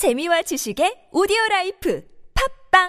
재미와 0.00 0.40
지식의 0.48 1.12
오디오 1.12 1.36
라이프. 1.50 2.00
팝빵 2.32 2.88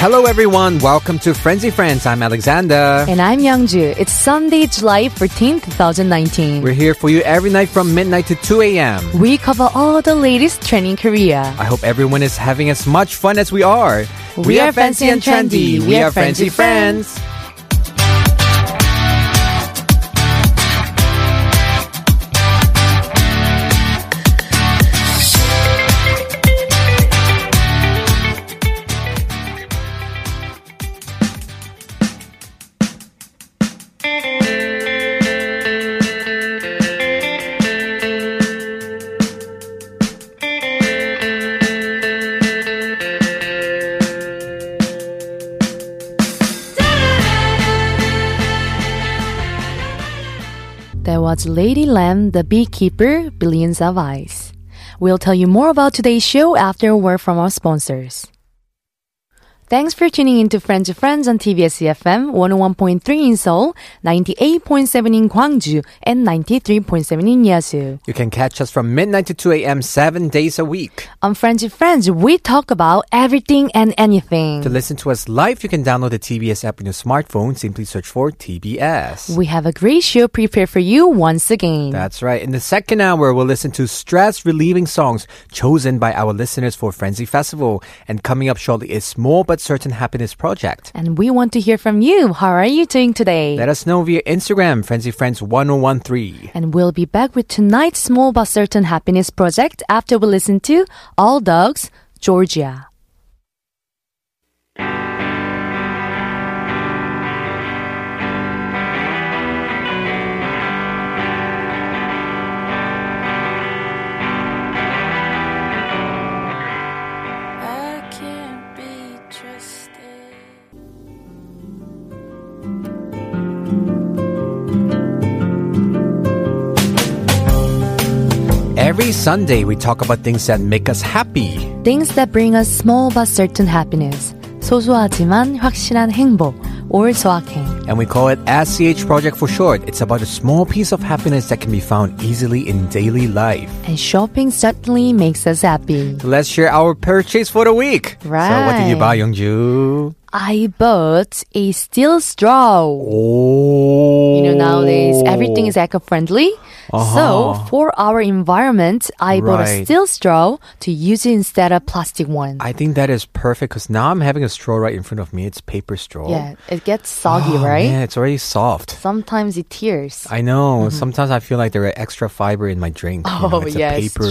Hello, 0.00 0.24
everyone. 0.24 0.78
Welcome 0.78 1.18
to 1.18 1.34
Frenzy 1.34 1.68
Friends. 1.68 2.06
I'm 2.06 2.22
Alexander. 2.22 3.04
And 3.06 3.20
I'm 3.20 3.38
Youngju. 3.38 3.96
It's 3.98 4.14
Sunday, 4.14 4.64
July 4.64 5.10
14th, 5.10 5.62
2019. 5.64 6.62
We're 6.62 6.72
here 6.72 6.94
for 6.94 7.10
you 7.10 7.20
every 7.20 7.50
night 7.50 7.68
from 7.68 7.94
midnight 7.94 8.26
to 8.28 8.34
2 8.34 8.62
a.m. 8.62 9.20
we 9.20 9.36
cover 9.36 9.68
all 9.74 10.00
the 10.00 10.14
latest 10.14 10.66
trending 10.66 10.96
Korea. 10.96 11.54
I 11.58 11.64
hope 11.64 11.84
everyone 11.84 12.22
is 12.22 12.38
having 12.38 12.70
as 12.70 12.86
much 12.86 13.16
fun 13.16 13.36
as 13.36 13.52
we 13.52 13.62
are. 13.62 14.06
We 14.38 14.58
are 14.58 14.72
fancy 14.72 15.10
and 15.10 15.20
trendy. 15.20 15.80
We 15.80 16.00
are 16.00 16.10
Frenzy 16.10 16.48
Friends. 16.48 17.20
There 51.02 51.22
was 51.22 51.48
Lady 51.48 51.86
Lamb, 51.86 52.32
the 52.32 52.44
beekeeper, 52.44 53.30
Billions 53.30 53.80
of 53.80 53.96
Eyes. 53.96 54.52
We'll 55.00 55.16
tell 55.16 55.34
you 55.34 55.46
more 55.46 55.70
about 55.70 55.94
today's 55.94 56.22
show 56.22 56.56
after 56.56 56.90
a 56.90 56.96
word 56.96 57.22
from 57.22 57.38
our 57.38 57.48
sponsors. 57.48 58.26
Thanks 59.70 59.94
for 59.94 60.10
tuning 60.10 60.40
in 60.40 60.48
to 60.48 60.58
Frenzy 60.58 60.92
Friends 60.92 61.28
on 61.28 61.38
TBS 61.38 61.78
EFM 61.86 62.32
101.3 62.32 63.28
in 63.28 63.36
Seoul, 63.36 63.72
98.7 64.04 65.16
in 65.16 65.28
Gwangju, 65.28 65.86
and 66.02 66.26
93.7 66.26 67.12
in 67.20 67.44
Yeosu. 67.44 68.00
You 68.04 68.12
can 68.12 68.30
catch 68.30 68.60
us 68.60 68.72
from 68.72 68.96
midnight 68.96 69.26
to 69.26 69.34
2 69.34 69.52
a.m. 69.52 69.80
seven 69.80 70.28
days 70.28 70.58
a 70.58 70.64
week. 70.64 71.06
On 71.22 71.34
Frenzy 71.36 71.68
Friends, 71.68 72.10
we 72.10 72.36
talk 72.36 72.72
about 72.72 73.04
everything 73.12 73.70
and 73.72 73.94
anything. 73.96 74.60
To 74.62 74.68
listen 74.68 74.96
to 74.96 75.12
us 75.12 75.28
live, 75.28 75.62
you 75.62 75.68
can 75.68 75.84
download 75.84 76.10
the 76.10 76.18
TBS 76.18 76.64
app 76.64 76.80
on 76.80 76.86
your 76.86 76.92
smartphone. 76.92 77.56
Simply 77.56 77.84
search 77.84 78.08
for 78.08 78.32
TBS. 78.32 79.36
We 79.36 79.46
have 79.46 79.66
a 79.66 79.72
great 79.72 80.02
show 80.02 80.26
prepared 80.26 80.68
for 80.68 80.80
you 80.80 81.06
once 81.06 81.48
again. 81.48 81.90
That's 81.90 82.22
right. 82.24 82.42
In 82.42 82.50
the 82.50 82.58
second 82.58 83.02
hour, 83.02 83.32
we'll 83.32 83.46
listen 83.46 83.70
to 83.70 83.86
stress 83.86 84.44
relieving 84.44 84.88
songs 84.88 85.28
chosen 85.52 86.00
by 86.00 86.12
our 86.14 86.32
listeners 86.32 86.74
for 86.74 86.90
Frenzy 86.90 87.24
Festival. 87.24 87.84
And 88.08 88.24
coming 88.24 88.48
up 88.48 88.56
shortly 88.56 88.90
is 88.90 89.04
Small 89.04 89.44
But 89.44 89.59
Certain 89.60 89.92
Happiness 89.92 90.34
Project. 90.34 90.90
and 90.94 91.16
we 91.18 91.30
want 91.30 91.52
to 91.52 91.60
hear 91.60 91.78
from 91.78 92.00
you. 92.00 92.32
How 92.32 92.50
are 92.50 92.64
you 92.66 92.86
doing 92.86 93.14
today? 93.14 93.56
Let 93.56 93.68
us 93.68 93.86
know 93.86 94.02
via 94.02 94.22
Instagram, 94.22 94.84
Frenzy 94.84 95.10
Friends 95.10 95.40
1013. 95.42 96.50
And 96.54 96.74
we'll 96.74 96.92
be 96.92 97.04
back 97.04 97.36
with 97.36 97.48
tonight's 97.48 98.00
Small 98.00 98.32
But 98.32 98.46
Certain 98.46 98.84
Happiness 98.84 99.30
Project 99.30 99.82
after 99.88 100.18
we 100.18 100.26
listen 100.26 100.60
to 100.60 100.84
All 101.16 101.40
Dogs, 101.40 101.90
Georgia. 102.18 102.89
Every 128.99 129.13
Sunday, 129.13 129.63
we 129.63 129.77
talk 129.77 130.01
about 130.03 130.19
things 130.19 130.47
that 130.47 130.59
make 130.59 130.89
us 130.89 131.01
happy. 131.01 131.55
Things 131.83 132.13
that 132.15 132.33
bring 132.33 132.55
us 132.55 132.67
small 132.67 133.09
but 133.09 133.27
certain 133.29 133.67
happiness. 133.67 134.35
소소하지만 134.59 135.55
확실한 135.55 136.11
행복, 136.11 136.55
or 136.89 137.13
소확행. 137.13 137.63
And 137.87 137.97
we 137.97 138.05
call 138.05 138.27
it 138.27 138.39
SCH 138.49 139.05
Project 139.07 139.37
for 139.37 139.47
short. 139.47 139.87
It's 139.87 140.01
about 140.01 140.21
a 140.21 140.25
small 140.25 140.65
piece 140.65 140.91
of 140.91 141.01
happiness 141.01 141.47
that 141.49 141.61
can 141.61 141.71
be 141.71 141.79
found 141.79 142.21
easily 142.21 142.67
in 142.67 142.89
daily 142.89 143.27
life. 143.27 143.71
And 143.87 143.97
shopping 143.97 144.51
certainly 144.51 145.13
makes 145.13 145.47
us 145.47 145.61
happy. 145.61 146.17
Let's 146.23 146.49
share 146.49 146.69
our 146.69 146.95
purchase 146.95 147.49
for 147.49 147.63
the 147.63 147.73
week. 147.73 148.17
So 148.23 148.29
what 148.29 148.75
did 148.75 148.89
you 148.89 148.97
buy, 148.97 149.17
Youngju? 149.19 150.15
I 150.32 150.72
bought 150.78 151.42
a 151.54 151.72
steel 151.72 152.20
straw. 152.20 152.84
Oh. 152.86 154.36
You 154.36 154.42
know, 154.42 154.54
nowadays 154.54 155.20
everything 155.26 155.66
is 155.66 155.76
eco-friendly. 155.76 156.50
So, 156.90 156.96
Uh-huh. 157.54 157.64
for 157.70 157.94
our 157.98 158.20
environment, 158.20 159.10
I 159.20 159.38
bought 159.40 159.60
a 159.62 159.84
steel 159.84 160.06
straw 160.06 160.58
to 160.80 160.90
use 160.90 161.24
it 161.26 161.32
instead 161.32 161.70
of 161.70 161.86
plastic 161.86 162.26
one. 162.26 162.56
I 162.58 162.72
think 162.72 162.94
that 162.96 163.10
is 163.10 163.26
perfect 163.26 163.70
because 163.70 163.88
now 163.90 164.10
I'm 164.10 164.20
having 164.20 164.42
a 164.42 164.48
straw 164.48 164.76
right 164.76 164.94
in 164.94 165.02
front 165.04 165.20
of 165.20 165.32
me. 165.32 165.46
It's 165.46 165.60
paper 165.60 165.96
straw. 165.96 166.28
yeah, 166.30 166.54
it 166.68 166.82
gets 166.84 167.08
soggy, 167.08 167.54
Oh, 167.58 167.64
right? 167.72 167.86
Yeah, 167.86 168.02
it's 168.02 168.16
already 168.16 168.38
soft. 168.38 168.90
Sometimes 168.90 169.56
it 169.56 169.70
tears. 169.70 170.26
I 170.30 170.40
know. 170.42 170.90
Sometimes 170.90 171.30
I 171.30 171.38
feel 171.38 171.58
like 171.58 171.70
there 171.72 171.86
are 171.86 171.94
extra 171.96 172.28
fiber 172.28 172.66
in 172.68 172.80
my 172.80 172.90
drink. 172.90 173.26
you 173.26 173.32
know, 173.38 173.50
Oh, 173.52 173.60
it's 173.62 173.76
yes, 173.76 173.94
a 173.94 174.02
paper. 174.10 174.30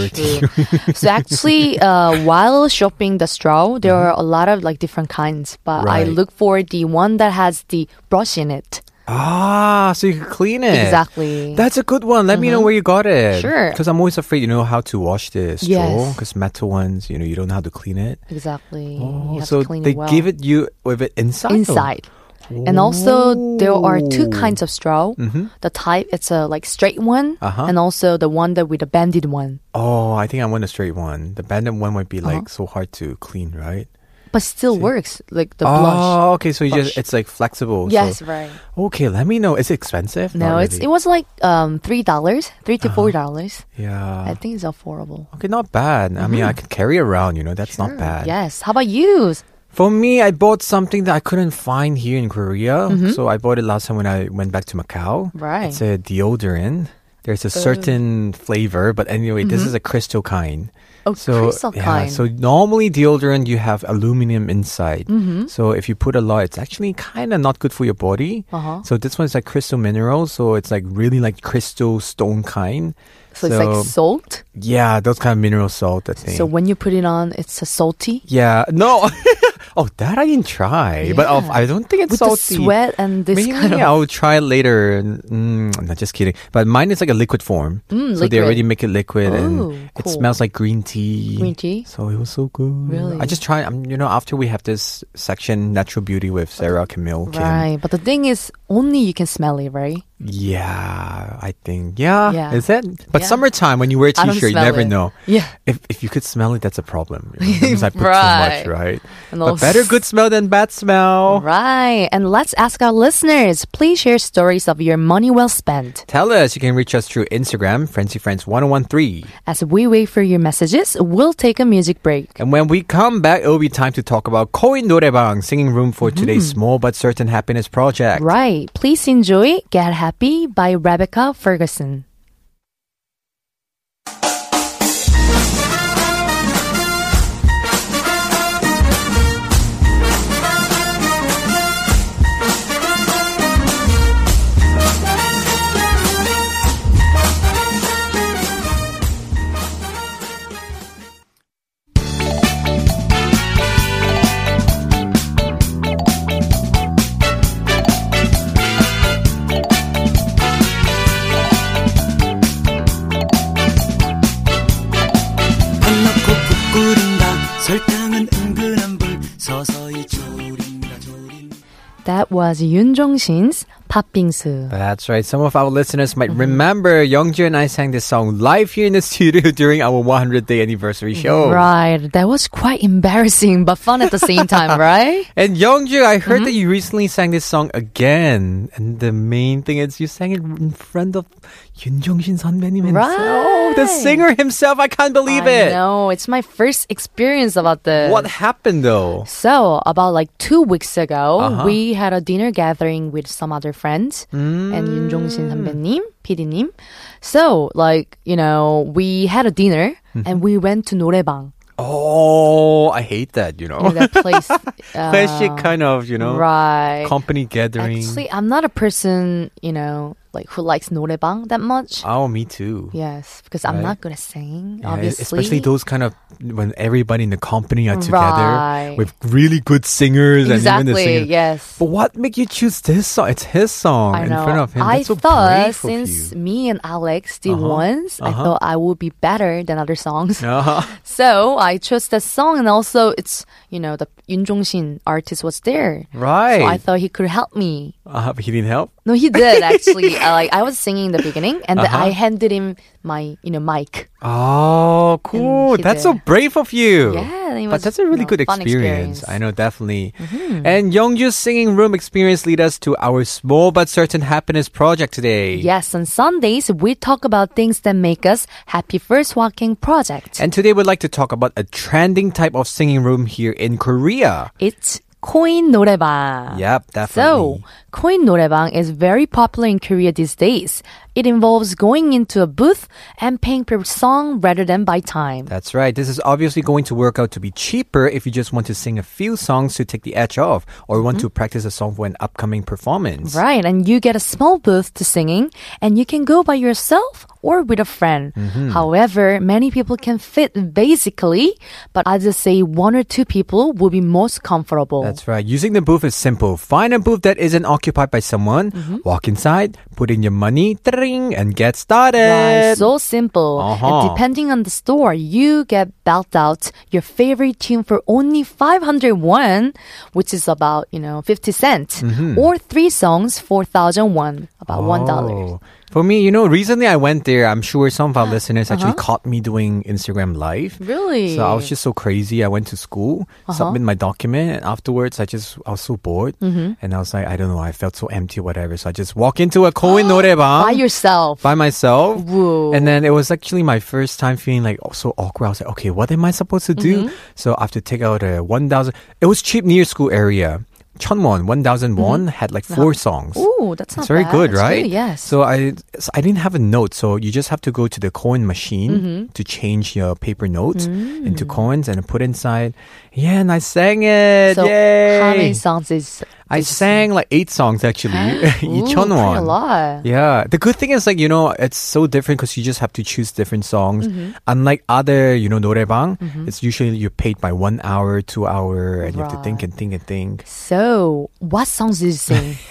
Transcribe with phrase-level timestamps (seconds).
[1.00, 5.58] so actually, uh, while shopping the straw, there are a lot of like different kinds,
[5.64, 6.14] but I Mm-hmm.
[6.14, 8.82] Look for the one that has the brush in it.
[9.12, 10.78] ah, so you can clean it.
[10.86, 11.56] Exactly.
[11.58, 12.28] That's a good one.
[12.30, 13.42] Let me know where you got it.
[13.42, 13.72] Sure.
[13.74, 15.68] Because I'm always afraid, you know, how to wash the straw.
[15.82, 16.14] Yes.
[16.14, 18.20] Because metal ones, you know, you don't know how to clean it.
[18.30, 19.00] exactly.
[19.02, 20.10] Oh, so they it well.
[20.14, 21.54] give it you with it inside.
[21.58, 22.06] inside.
[22.50, 25.14] And also, there are two kinds of straw.
[25.14, 25.50] Mhm.
[25.62, 27.66] The type, it's a like straight one, Uh-huh.
[27.70, 29.60] and also the one that with a banded one.
[29.78, 31.34] Oh, I think I want a straight one.
[31.38, 32.58] The banded one might be like Uh-huh.
[32.58, 33.86] so hard to clean, right?
[34.32, 35.98] But still works, like the blush.
[35.98, 36.52] Oh, okay.
[36.52, 36.86] So you Blush.
[36.94, 37.90] just it's like flexible.
[37.92, 38.50] Yes, So, right.
[38.78, 39.56] okay, let me know.
[39.58, 40.36] Is it expensive?
[40.36, 43.66] No, Not it's it was like um three dollars, three to four dollars.
[43.76, 44.22] yeah.
[44.30, 45.26] I think it's affordable.
[45.34, 46.18] Okay, not bad.
[46.18, 47.38] I mean, I can carry around.
[47.38, 48.06] You know, that's not Mm-hmm.
[48.06, 48.28] Bad.
[48.28, 48.62] Yes.
[48.62, 49.34] How about you?
[49.70, 52.90] For me, I bought something that I couldn't find here in Korea.
[52.90, 53.10] Mm-hmm.
[53.18, 55.30] So I bought it last time when I went back to Macau.
[55.34, 55.70] Right.
[55.74, 56.88] It's a deodorant.
[57.24, 60.70] There's a certain flavor, but anyway, this is a crystal kind.
[61.10, 62.12] Oh, So crystal yeah, kind.
[62.12, 65.08] so normally deodorant you have aluminum inside.
[65.08, 65.48] Mm-hmm.
[65.48, 68.46] So if you put a lot, it's actually kind of not good for your body.
[68.52, 68.82] Uh-huh.
[68.84, 72.94] So this one's like crystal mineral, so it's like really like crystal stone kind.
[73.34, 74.44] so it's like salt.
[74.56, 76.06] yeah, those kind of mineral salt.
[76.06, 76.36] That thing.
[76.36, 78.22] So when you put it on, it's a salty.
[78.26, 79.10] yeah, no.
[79.78, 83.26] oh, that I didn't try, but oh, I don't think it's With the sweat and
[83.26, 85.02] this Maybe kind of I'll try it later.
[85.04, 86.34] Mm, I'm not just kidding.
[86.52, 87.82] But mine is like a liquid form.
[87.90, 91.38] Mm, so they already make it liquid Oh, and it smells like green tea.
[91.38, 91.84] green tea.
[91.88, 92.72] So it was so good.
[92.90, 93.20] Really?
[93.20, 93.66] I just tried.
[93.66, 97.42] Um, you know, after we have this section, natural beauty with Sarah Camille Kim.
[97.42, 99.98] Right, but the thing is, only you can smell it, right?
[100.20, 102.00] Yeah, I think.
[102.00, 102.54] Yeah, Yeah.
[102.54, 102.84] is it?
[103.12, 103.28] But Yeah.
[103.28, 104.88] summertime, when you wear a t-shirt, you never it.
[104.92, 105.14] know.
[105.26, 105.46] Yeah.
[105.66, 107.34] If if you could smell it, that's a problem.
[107.40, 108.40] You know, Sometimes I put too Right.
[108.44, 109.00] much, right?
[109.32, 111.42] And But also- better good smell than bad smell.
[111.42, 112.10] Right.
[112.12, 113.66] And let's ask our listeners.
[113.66, 116.06] Please share stories of your money well spent.
[116.08, 116.56] Tell us.
[116.56, 119.28] You can reach us through Instagram, Frenzy Friends 1013.
[119.46, 122.40] As we wait for your messages, we'll take a music break.
[122.40, 125.92] And when we come back, it'll be time to talk about Koin Norebang, singing room
[125.92, 126.54] for today's mm.
[126.54, 128.24] small but certain happiness project.
[128.24, 128.74] Right.
[128.74, 132.09] Please enjoy Get Happy by Rebecca Ferguson.
[172.30, 174.70] Was Yun Jong-shin's Patbingsu.
[174.70, 175.26] That's right.
[175.26, 176.42] Some of our listeners might mm-hmm.
[176.42, 180.46] remember Youngju and I sang this song live here in the studio during our 100
[180.46, 181.50] day anniversary show.
[181.50, 181.98] Right.
[182.14, 185.26] That was quite embarrassing but fun at the same time, right?
[185.36, 186.46] And Youngju, I heard mm-hmm.
[186.46, 188.70] that you recently sang this song again.
[188.76, 191.26] And the main thing is you sang it in front of
[191.79, 193.75] Yoon Jong-shin 선배님 himself.
[193.75, 194.01] The Right.
[194.03, 194.79] singer himself.
[194.79, 195.73] I can't believe I it.
[195.73, 196.11] know.
[196.11, 198.11] It's my first experience about this.
[198.13, 199.25] What happened though?
[199.27, 201.65] So, about like two weeks ago, Uh-huh.
[201.67, 206.71] we had a dinner gathering with some other friends and Yoon Jong-shin 선배님, PD님.
[207.21, 211.51] So, like, you know, we had a dinner and we went to 노래방.
[211.77, 213.83] Oh, I hate that, you know.
[213.83, 214.47] You know, that place.
[214.49, 217.03] uh, Classic kind of, you know, Right.
[217.11, 217.99] company gathering.
[217.99, 222.03] Actually, I'm not a person, you know, like who likes 노래방 that much.
[222.05, 222.91] oh, me too.
[222.93, 223.95] Yes, because I'm Right.
[223.95, 225.23] not good at singing, Yeah, obviously.
[225.23, 226.11] especially those kind of
[226.43, 228.99] when everybody in the company are together Right.
[228.99, 231.29] with really good singers and even the Exactly, singers.
[231.31, 231.59] yes.
[231.79, 233.31] But what make you choose this song?
[233.31, 234.43] It's his song I in know.
[234.43, 234.83] front of him.
[234.83, 236.43] I That's so thought brave of since you.
[236.43, 237.79] me and Alex did Uh-huh.
[237.79, 238.43] once, I Uh-huh.
[238.43, 240.43] thought I would be better than other songs.
[240.43, 240.83] Uh-huh.
[241.07, 245.60] So I chose that song, and also it's you know the Yoon Jong-shin artist was
[245.62, 246.60] there, Right.
[246.62, 247.96] so I thought he could help me.
[248.06, 248.92] uh, but he didn't help.
[249.06, 250.18] No, he did actually.
[250.18, 252.06] I, like I was singing in the beginning, and Uh-huh.
[252.06, 254.10] I handed him my you know mic.
[254.22, 255.78] Oh, cool.
[255.78, 257.14] That's so brave of you.
[257.16, 258.68] Yeah, it But that's a really you know, good experience.
[258.68, 259.22] experience.
[259.24, 259.32] Mm-hmm.
[259.32, 260.14] I know, definitely.
[260.68, 265.56] And Youngju's singing room experience lead us to our small but certain happiness project today.
[265.56, 268.98] Yes, on Sundays we talk about things that make us happy.
[269.00, 270.42] First Walking Project.
[270.42, 273.79] And today we'd like to talk about a trending type of singing room here in
[273.79, 274.51] Korea.
[274.59, 276.59] It's 코인 노래방.
[276.59, 277.65] Yep, So, definitely.
[277.93, 280.83] 코인 노래방 is very popular in Korea these days.
[281.20, 282.88] It involves going into a booth
[283.20, 285.44] and paying per song rather than by time.
[285.52, 285.94] That's right.
[285.94, 288.74] This is obviously going to work out to be cheaper if you just want to
[288.84, 291.92] sing a few songs to take the edge off or want to practice a song
[291.94, 293.36] for an upcoming performance.
[293.36, 293.44] Mm-hmm.
[293.48, 295.52] Right, and you get a small booth to singing,
[295.82, 298.32] and you can go by yourself or with a friend.
[298.36, 298.70] Mm-hmm.
[298.72, 301.56] However, many people can fit basically,
[301.92, 305.04] but I'd just say one or two people will be most comfortable.
[305.04, 305.46] That's right.
[305.46, 306.56] Using the booth is simple.
[306.56, 308.98] Find a booth that isn't occupied by someone, Mm-hmm.
[309.04, 310.76] walk inside, put in your money,
[311.18, 312.20] and get started.
[312.20, 313.60] Right, so simple.
[313.60, 313.88] Uh-huh.
[313.88, 319.16] And depending on the store, you get belt out your favorite tune for only 500
[319.16, 319.74] won,
[320.14, 322.02] which is about, you know, 50 cents.
[322.02, 322.38] Mm-hmm.
[322.38, 325.60] Or three songs, 4,000 won, about $1.
[325.90, 327.48] For me, you know, recently I went there.
[327.48, 329.04] I'm sure some of our listeners actually uh-huh.
[329.04, 330.78] caught me doing Instagram Live.
[330.80, 331.36] Really?
[331.36, 332.44] So I was just so crazy.
[332.44, 333.54] I went to school, uh-huh.
[333.54, 336.74] submit my document, and afterwards I just I was so bored, mm-hmm.
[336.82, 338.78] and I was like, I don't know, I felt so empty, whatever.
[338.78, 342.74] So I just walk into a Korean norebang by yourself, by myself, Whoa.
[342.74, 345.48] and then it was actually my first time feeling like oh, so awkward.
[345.48, 347.06] I was like, okay, what am I supposed to do?
[347.06, 347.16] Mm-hmm.
[347.34, 348.94] So I have to take out a one thousand.
[349.22, 350.62] It was cheap near school area.
[351.00, 353.36] Chunwon, 1000 won, had like four songs.
[353.36, 353.64] Mm-hmm.
[353.64, 354.32] Ooh, that's not It's very bad.
[354.32, 354.86] good, right?
[354.86, 355.22] yes.
[355.22, 358.00] So I, so I didn't have a note, so you just have to go to
[358.00, 359.26] the coin machine Mm-hmm.
[359.34, 361.26] to change your paper notes Mm.
[361.26, 362.74] into coins and put inside.
[363.14, 364.56] Yeah, and I sang it.
[364.56, 365.20] so Yay!
[365.22, 368.15] how many songs is I sang like eight songs actually.
[368.63, 369.37] Ooh, each pretty one.
[369.37, 370.05] a lot.
[370.05, 372.93] Yeah, the good thing is like you know it's so different because you just have
[372.95, 374.07] to choose different songs.
[374.09, 374.33] Mm-hmm.
[374.47, 379.15] Unlike other you know 노래방, it's usually you're paid by one hour, two hour, and
[379.17, 380.43] you have to think and think and think.
[380.47, 382.57] So, what songs did you sing?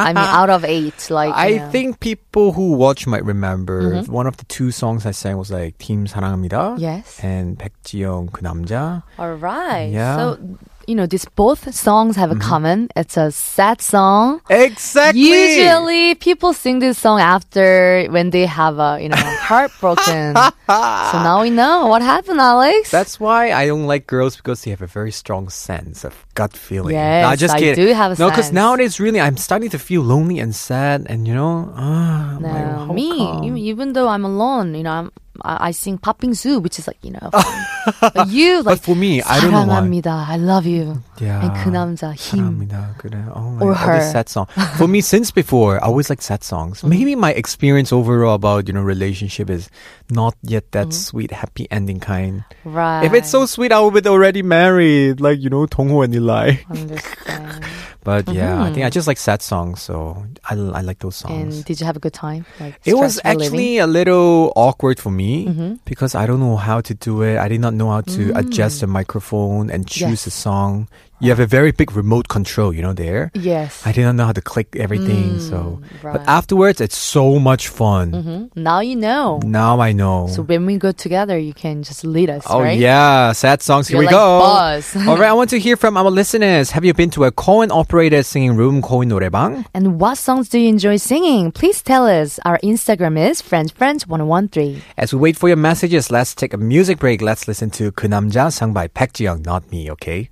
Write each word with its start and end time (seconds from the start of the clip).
I 0.00 0.14
mean, 0.14 0.24
out 0.24 0.48
of 0.48 0.64
eight, 0.64 1.10
like 1.10 1.34
I 1.34 1.46
you 1.48 1.58
know. 1.58 1.68
think 1.70 2.00
people 2.00 2.52
who 2.52 2.72
watch 2.72 3.06
might 3.06 3.22
remember 3.24 4.00
one 4.08 4.26
of 4.26 4.38
the 4.38 4.46
two 4.46 4.70
songs 4.70 5.04
I 5.04 5.10
sang 5.10 5.36
was 5.36 5.50
like 5.50 5.76
Team 5.76 6.06
사랑합니다 6.06 6.78
Yes. 6.80 7.20
and 7.22 7.58
백지영 7.58 8.30
그 8.32 8.40
남자. 8.40 9.02
All 9.18 9.34
right. 9.36 9.92
Yeah. 9.92 10.16
So 10.16 10.38
you 10.87 10.95
know, 10.95 11.05
these 11.05 11.25
both 11.35 11.73
songs 11.73 12.15
have 12.15 12.31
a 12.31 12.35
common. 12.35 12.89
It's 12.95 13.17
a 13.17 13.31
sad 13.31 13.81
song. 13.81 14.41
Exactly. 14.49 15.21
Usually, 15.21 16.15
people 16.15 16.53
sing 16.53 16.79
this 16.79 16.97
song 16.97 17.19
after 17.19 18.05
when 18.09 18.29
they 18.29 18.45
have 18.45 18.77
a 18.79 18.99
you 19.01 19.09
know 19.09 19.17
heartbroken. 19.17 20.35
so 20.67 21.15
now 21.23 21.41
we 21.41 21.49
know 21.49 21.87
what 21.87 22.01
happened, 22.01 22.39
Alex. 22.39 22.91
That's 22.91 23.19
why 23.19 23.51
I 23.51 23.67
don't 23.67 23.87
like 23.87 24.07
girls 24.07 24.35
because 24.35 24.63
they 24.63 24.71
have 24.71 24.81
a 24.81 24.87
very 24.87 25.11
strong 25.11 25.49
sense 25.49 26.03
of 26.03 26.13
gut 26.35 26.53
feeling. 26.53 26.95
Yes, 26.95 27.23
No, 27.29 27.35
just 27.35 27.53
I 27.55 27.59
kidding. 27.59 27.85
do 27.85 27.93
have 27.93 28.11
a 28.13 28.21
no, 28.21 28.29
because 28.29 28.51
nowadays 28.51 28.99
really 28.99 29.19
I'm 29.21 29.37
starting 29.37 29.69
to 29.71 29.79
feel 29.79 30.01
lonely 30.03 30.39
and 30.39 30.55
sad, 30.55 31.05
and 31.09 31.27
you 31.27 31.33
know, 31.33 31.71
ah, 31.75 32.37
no, 32.39 32.49
how 32.49 32.93
me. 32.93 33.09
Even- 33.47 33.57
Even 33.57 33.93
though 33.93 34.07
I'm 34.07 34.23
alone, 34.25 34.75
you 34.75 34.83
know, 34.83 34.91
I'm, 34.91 35.11
I 35.43 35.71
sing 35.71 35.97
Patbingsu, 35.97 36.61
which 36.61 36.79
is 36.79 36.87
like 36.87 36.97
you 37.03 37.11
know, 37.11 37.29
but 38.01 38.29
you 38.29 38.63
like. 38.63 38.79
But 38.79 38.79
for 38.79 38.95
me, 38.95 39.21
I 39.21 39.41
don't 39.41 39.51
know 39.51 39.65
why. 39.65 39.83
I 40.05 40.37
love 40.37 40.65
you. 40.65 41.01
Yeah. 41.19 41.41
And 41.41 41.51
그 41.57 41.71
남자 41.71 42.13
him. 42.13 42.67
그래. 42.97 43.23
Oh, 43.35 43.57
or 43.61 43.73
her. 43.73 44.01
sad 44.01 44.29
song. 44.29 44.47
For 44.77 44.87
me, 44.87 45.01
since 45.01 45.31
before, 45.31 45.83
I 45.83 45.87
always 45.87 46.09
like 46.09 46.21
sad 46.21 46.43
songs. 46.43 46.81
Mm. 46.81 46.89
Maybe 46.89 47.15
my 47.15 47.31
experience 47.31 47.91
overall 47.91 48.35
about 48.35 48.67
you 48.67 48.73
know 48.73 48.81
relationship 48.81 49.49
is 49.49 49.69
not 50.09 50.35
yet 50.41 50.71
that 50.71 50.87
mm. 50.87 50.93
sweet 50.93 51.31
happy 51.31 51.67
ending 51.71 51.99
kind. 51.99 52.43
Right. 52.63 53.05
If 53.05 53.13
it's 53.13 53.29
so 53.29 53.45
sweet, 53.45 53.71
I 53.71 53.79
would 53.79 53.93
be 53.93 54.09
already 54.09 54.43
married. 54.43 55.19
Like 55.19 55.39
you 55.39 55.49
know, 55.49 55.65
Tongho 55.65 56.03
and 56.03 56.13
Eli. 56.15 56.57
Understand. 56.69 57.65
But 58.05 58.29
yeah, 58.29 58.61
I 58.61 58.69
think 58.71 58.85
I 58.85 58.93
just 58.93 59.09
like 59.09 59.17
sad 59.17 59.41
songs, 59.41 59.81
so 59.81 60.23
I, 60.45 60.53
I 60.53 60.81
like 60.85 60.99
those 61.01 61.17
songs. 61.17 61.33
Mm-hmm. 61.33 61.51
and 61.57 61.65
did 61.65 61.79
you 61.81 61.85
have 61.89 61.97
a 61.97 61.99
good 61.99 62.13
time? 62.13 62.45
Like 62.61 62.77
It 62.85 62.93
was 62.93 63.17
actually 63.25 63.79
a 63.81 63.87
little 63.89 64.53
awkward 64.55 64.99
for 65.01 65.09
me 65.09 65.49
Mm-hmm. 65.49 65.81
because 65.89 66.13
I 66.13 66.29
don't 66.29 66.39
know 66.39 66.55
how 66.55 66.81
to 66.85 66.93
do 66.93 67.23
it. 67.25 67.41
I 67.41 67.49
did 67.49 67.59
not 67.65 67.73
know 67.73 67.89
how 67.89 68.01
to 68.13 68.31
adjust 68.37 68.81
the 68.81 68.87
microphone 68.87 69.73
and 69.73 69.89
choose 69.89 70.05
Mm. 70.05 70.09
Yes. 70.21 70.27
a 70.27 70.31
song. 70.31 70.87
You 71.21 71.29
have 71.29 71.39
a 71.39 71.45
very 71.45 71.71
big 71.71 71.95
remote 71.95 72.27
control, 72.27 72.73
you 72.73 72.81
know, 72.81 72.91
there. 72.91 73.31
Yes. 73.33 73.81
I 73.85 73.93
didn't 73.93 74.17
know 74.17 74.25
how 74.25 74.33
to 74.33 74.41
click 74.41 74.75
everything, 74.75 75.35
mm, 75.35 75.39
so. 75.39 75.81
Right. 76.03 76.13
But 76.13 76.27
afterwards, 76.27 76.81
it's 76.81 76.97
so 76.97 77.39
much 77.39 77.69
fun. 77.69 78.11
Mm-hmm. 78.11 78.61
Now 78.61 78.81
you 78.81 78.97
know. 78.97 79.39
Now 79.43 79.79
I 79.79 79.93
know. 79.93 80.27
So 80.27 80.41
when 80.41 80.65
we 80.65 80.77
go 80.77 80.91
together, 80.91 81.37
you 81.37 81.53
can 81.53 81.83
just 81.83 82.03
lead 82.03 82.29
us, 82.29 82.43
oh, 82.49 82.61
right? 82.61 82.77
yeah. 82.77 83.31
Sad 83.31 83.61
songs, 83.61 83.87
here 83.87 83.95
You're 83.95 84.01
we 84.01 84.05
like 84.07 84.13
go. 84.13 84.39
Boss. 84.39 84.95
All 85.07 85.17
right, 85.17 85.29
I 85.29 85.33
want 85.39 85.49
to 85.51 85.59
hear 85.59 85.77
from 85.77 85.95
our 85.95 86.11
listeners. 86.11 86.71
Have 86.71 86.83
you 86.83 86.93
been 86.93 87.09
to 87.11 87.23
a 87.23 87.31
Korean 87.31 87.71
operated 87.71 88.25
singing 88.25 88.57
room, 88.57 88.81
Korean 88.81 89.09
노래방? 89.09 89.65
And 89.73 89.99
what 89.99 90.17
songs 90.17 90.49
do 90.49 90.59
you 90.59 90.67
enjoy 90.67 90.97
singing? 90.97 91.51
Please 91.51 91.81
tell 91.81 92.07
us. 92.07 92.39
Our 92.43 92.59
Instagram 92.59 93.17
is 93.17 93.41
FrenzyFriends1013. 93.41 94.81
As 94.97 95.13
we 95.13 95.19
wait 95.19 95.37
for 95.37 95.47
your 95.47 95.57
messages, 95.57 96.11
let's 96.11 96.35
take 96.35 96.53
a 96.53 96.57
music 96.57 96.99
break. 96.99 97.21
Let's 97.21 97.47
listen 97.47 97.69
to 97.71 97.91
Kunamja 97.93 98.51
sung 98.51 98.73
by 98.73 98.89
Baek 98.89 99.13
Ji-young, 99.13 99.41
Not 99.43 99.71
Me, 99.71 99.89
okay? 99.91 100.29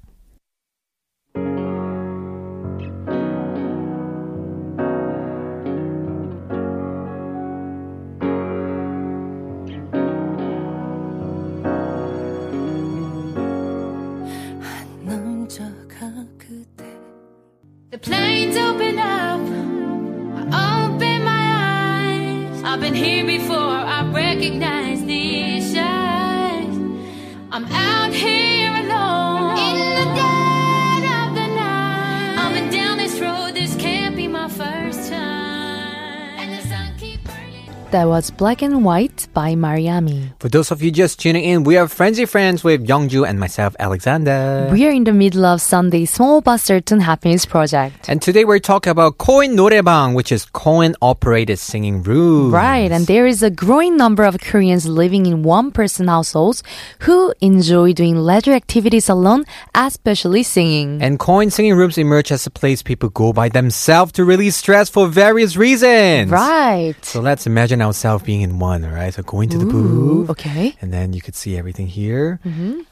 That 37.93 38.07
was 38.07 38.31
Black 38.31 38.63
and 38.63 38.83
White 38.83 39.12
by 39.33 39.55
Mariami. 39.55 40.33
For 40.39 40.49
those 40.49 40.71
of 40.71 40.81
you 40.81 40.91
just 40.91 41.19
tuning 41.19 41.43
in, 41.43 41.63
we 41.63 41.77
are 41.77 41.87
Frenzy 41.87 42.25
Friends 42.25 42.63
with 42.63 42.85
Youngju 42.87 43.27
and 43.27 43.39
myself, 43.39 43.75
Alexander. 43.79 44.69
We 44.71 44.85
are 44.85 44.91
in 44.91 45.05
the 45.05 45.13
middle 45.13 45.45
of 45.45 45.61
Sunday's 45.61 46.11
Small 46.11 46.41
Busters' 46.41 46.73
Certain 46.73 46.99
Happiness 46.99 47.45
Project. 47.45 48.09
And 48.09 48.21
today 48.21 48.45
we're 48.45 48.59
talking 48.59 48.91
about 48.91 49.17
coin 49.17 49.55
Norebang, 49.55 50.15
which 50.15 50.31
is 50.31 50.45
coin-operated 50.45 51.57
singing 51.57 52.03
room. 52.03 52.51
Right, 52.51 52.91
and 52.91 53.07
there 53.07 53.25
is 53.25 53.41
a 53.41 53.49
growing 53.49 53.97
number 53.97 54.23
of 54.23 54.39
Koreans 54.39 54.85
living 54.85 55.25
in 55.25 55.43
one 55.43 55.71
person 55.71 56.07
households 56.07 56.63
who 56.99 57.33
enjoy 57.41 57.93
doing 57.93 58.17
leisure 58.17 58.53
activities 58.53 59.09
alone, 59.09 59.45
especially 59.73 60.43
singing. 60.43 61.01
And 61.01 61.17
coin 61.17 61.49
singing 61.49 61.75
rooms 61.75 61.97
emerge 61.97 62.31
as 62.31 62.45
a 62.45 62.51
place 62.51 62.83
people 62.83 63.09
go 63.09 63.33
by 63.33 63.49
themselves 63.49 64.11
to 64.13 64.25
release 64.25 64.55
stress 64.55 64.89
for 64.89 65.07
various 65.07 65.57
reasons. 65.57 66.29
Right. 66.29 66.95
So 67.01 67.21
let's 67.21 67.47
imagine 67.47 67.81
ourselves 67.81 68.23
being 68.23 68.41
in 68.41 68.59
one, 68.59 68.83
right? 68.85 69.13
So 69.13 69.22
going 69.26 69.48
to 69.50 69.58
the 69.58 69.66
Ooh, 69.66 69.70
booth. 69.70 70.30
okay. 70.30 70.74
And 70.80 70.92
then 70.92 71.12
you 71.12 71.20
could 71.20 71.34
see 71.34 71.56
everything 71.56 71.86
here. 71.86 72.40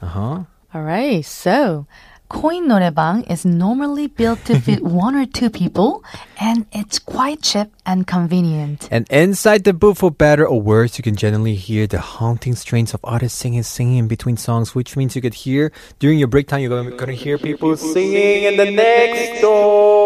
Uh-huh. 0.01 0.43
All 0.73 0.81
right. 0.83 1.23
So, 1.25 1.87
Coin 2.29 2.67
노래방 2.67 3.23
is 3.31 3.45
normally 3.45 4.07
built 4.07 4.43
to 4.45 4.59
fit 4.59 4.83
one 4.83 5.15
or 5.15 5.25
two 5.25 5.49
people, 5.49 6.03
and 6.41 6.65
it's 6.73 6.99
quite 6.99 7.41
cheap 7.41 7.71
and 7.85 8.05
convenient. 8.05 8.89
And 8.91 9.07
inside 9.09 9.63
the 9.63 9.71
booth, 9.71 9.99
for 9.99 10.11
better 10.11 10.45
or 10.45 10.59
worse, 10.59 10.97
you 10.99 11.03
can 11.03 11.15
generally 11.15 11.55
hear 11.55 11.87
the 11.87 11.99
haunting 11.99 12.55
strains 12.55 12.93
of 12.93 12.99
artists 13.01 13.39
singing, 13.39 13.63
singing 13.63 13.97
in 13.97 14.07
between 14.09 14.35
songs, 14.35 14.75
which 14.75 14.97
means 14.97 15.15
you 15.15 15.21
could 15.21 15.35
hear 15.47 15.71
during 15.99 16.19
your 16.19 16.27
break 16.27 16.49
time, 16.49 16.59
you're 16.59 16.69
gonna, 16.69 16.91
gonna 16.97 17.13
hear 17.13 17.37
people 17.37 17.77
singing 17.77 18.43
in 18.43 18.57
the 18.57 18.71
next 18.71 19.39
door. 19.39 20.00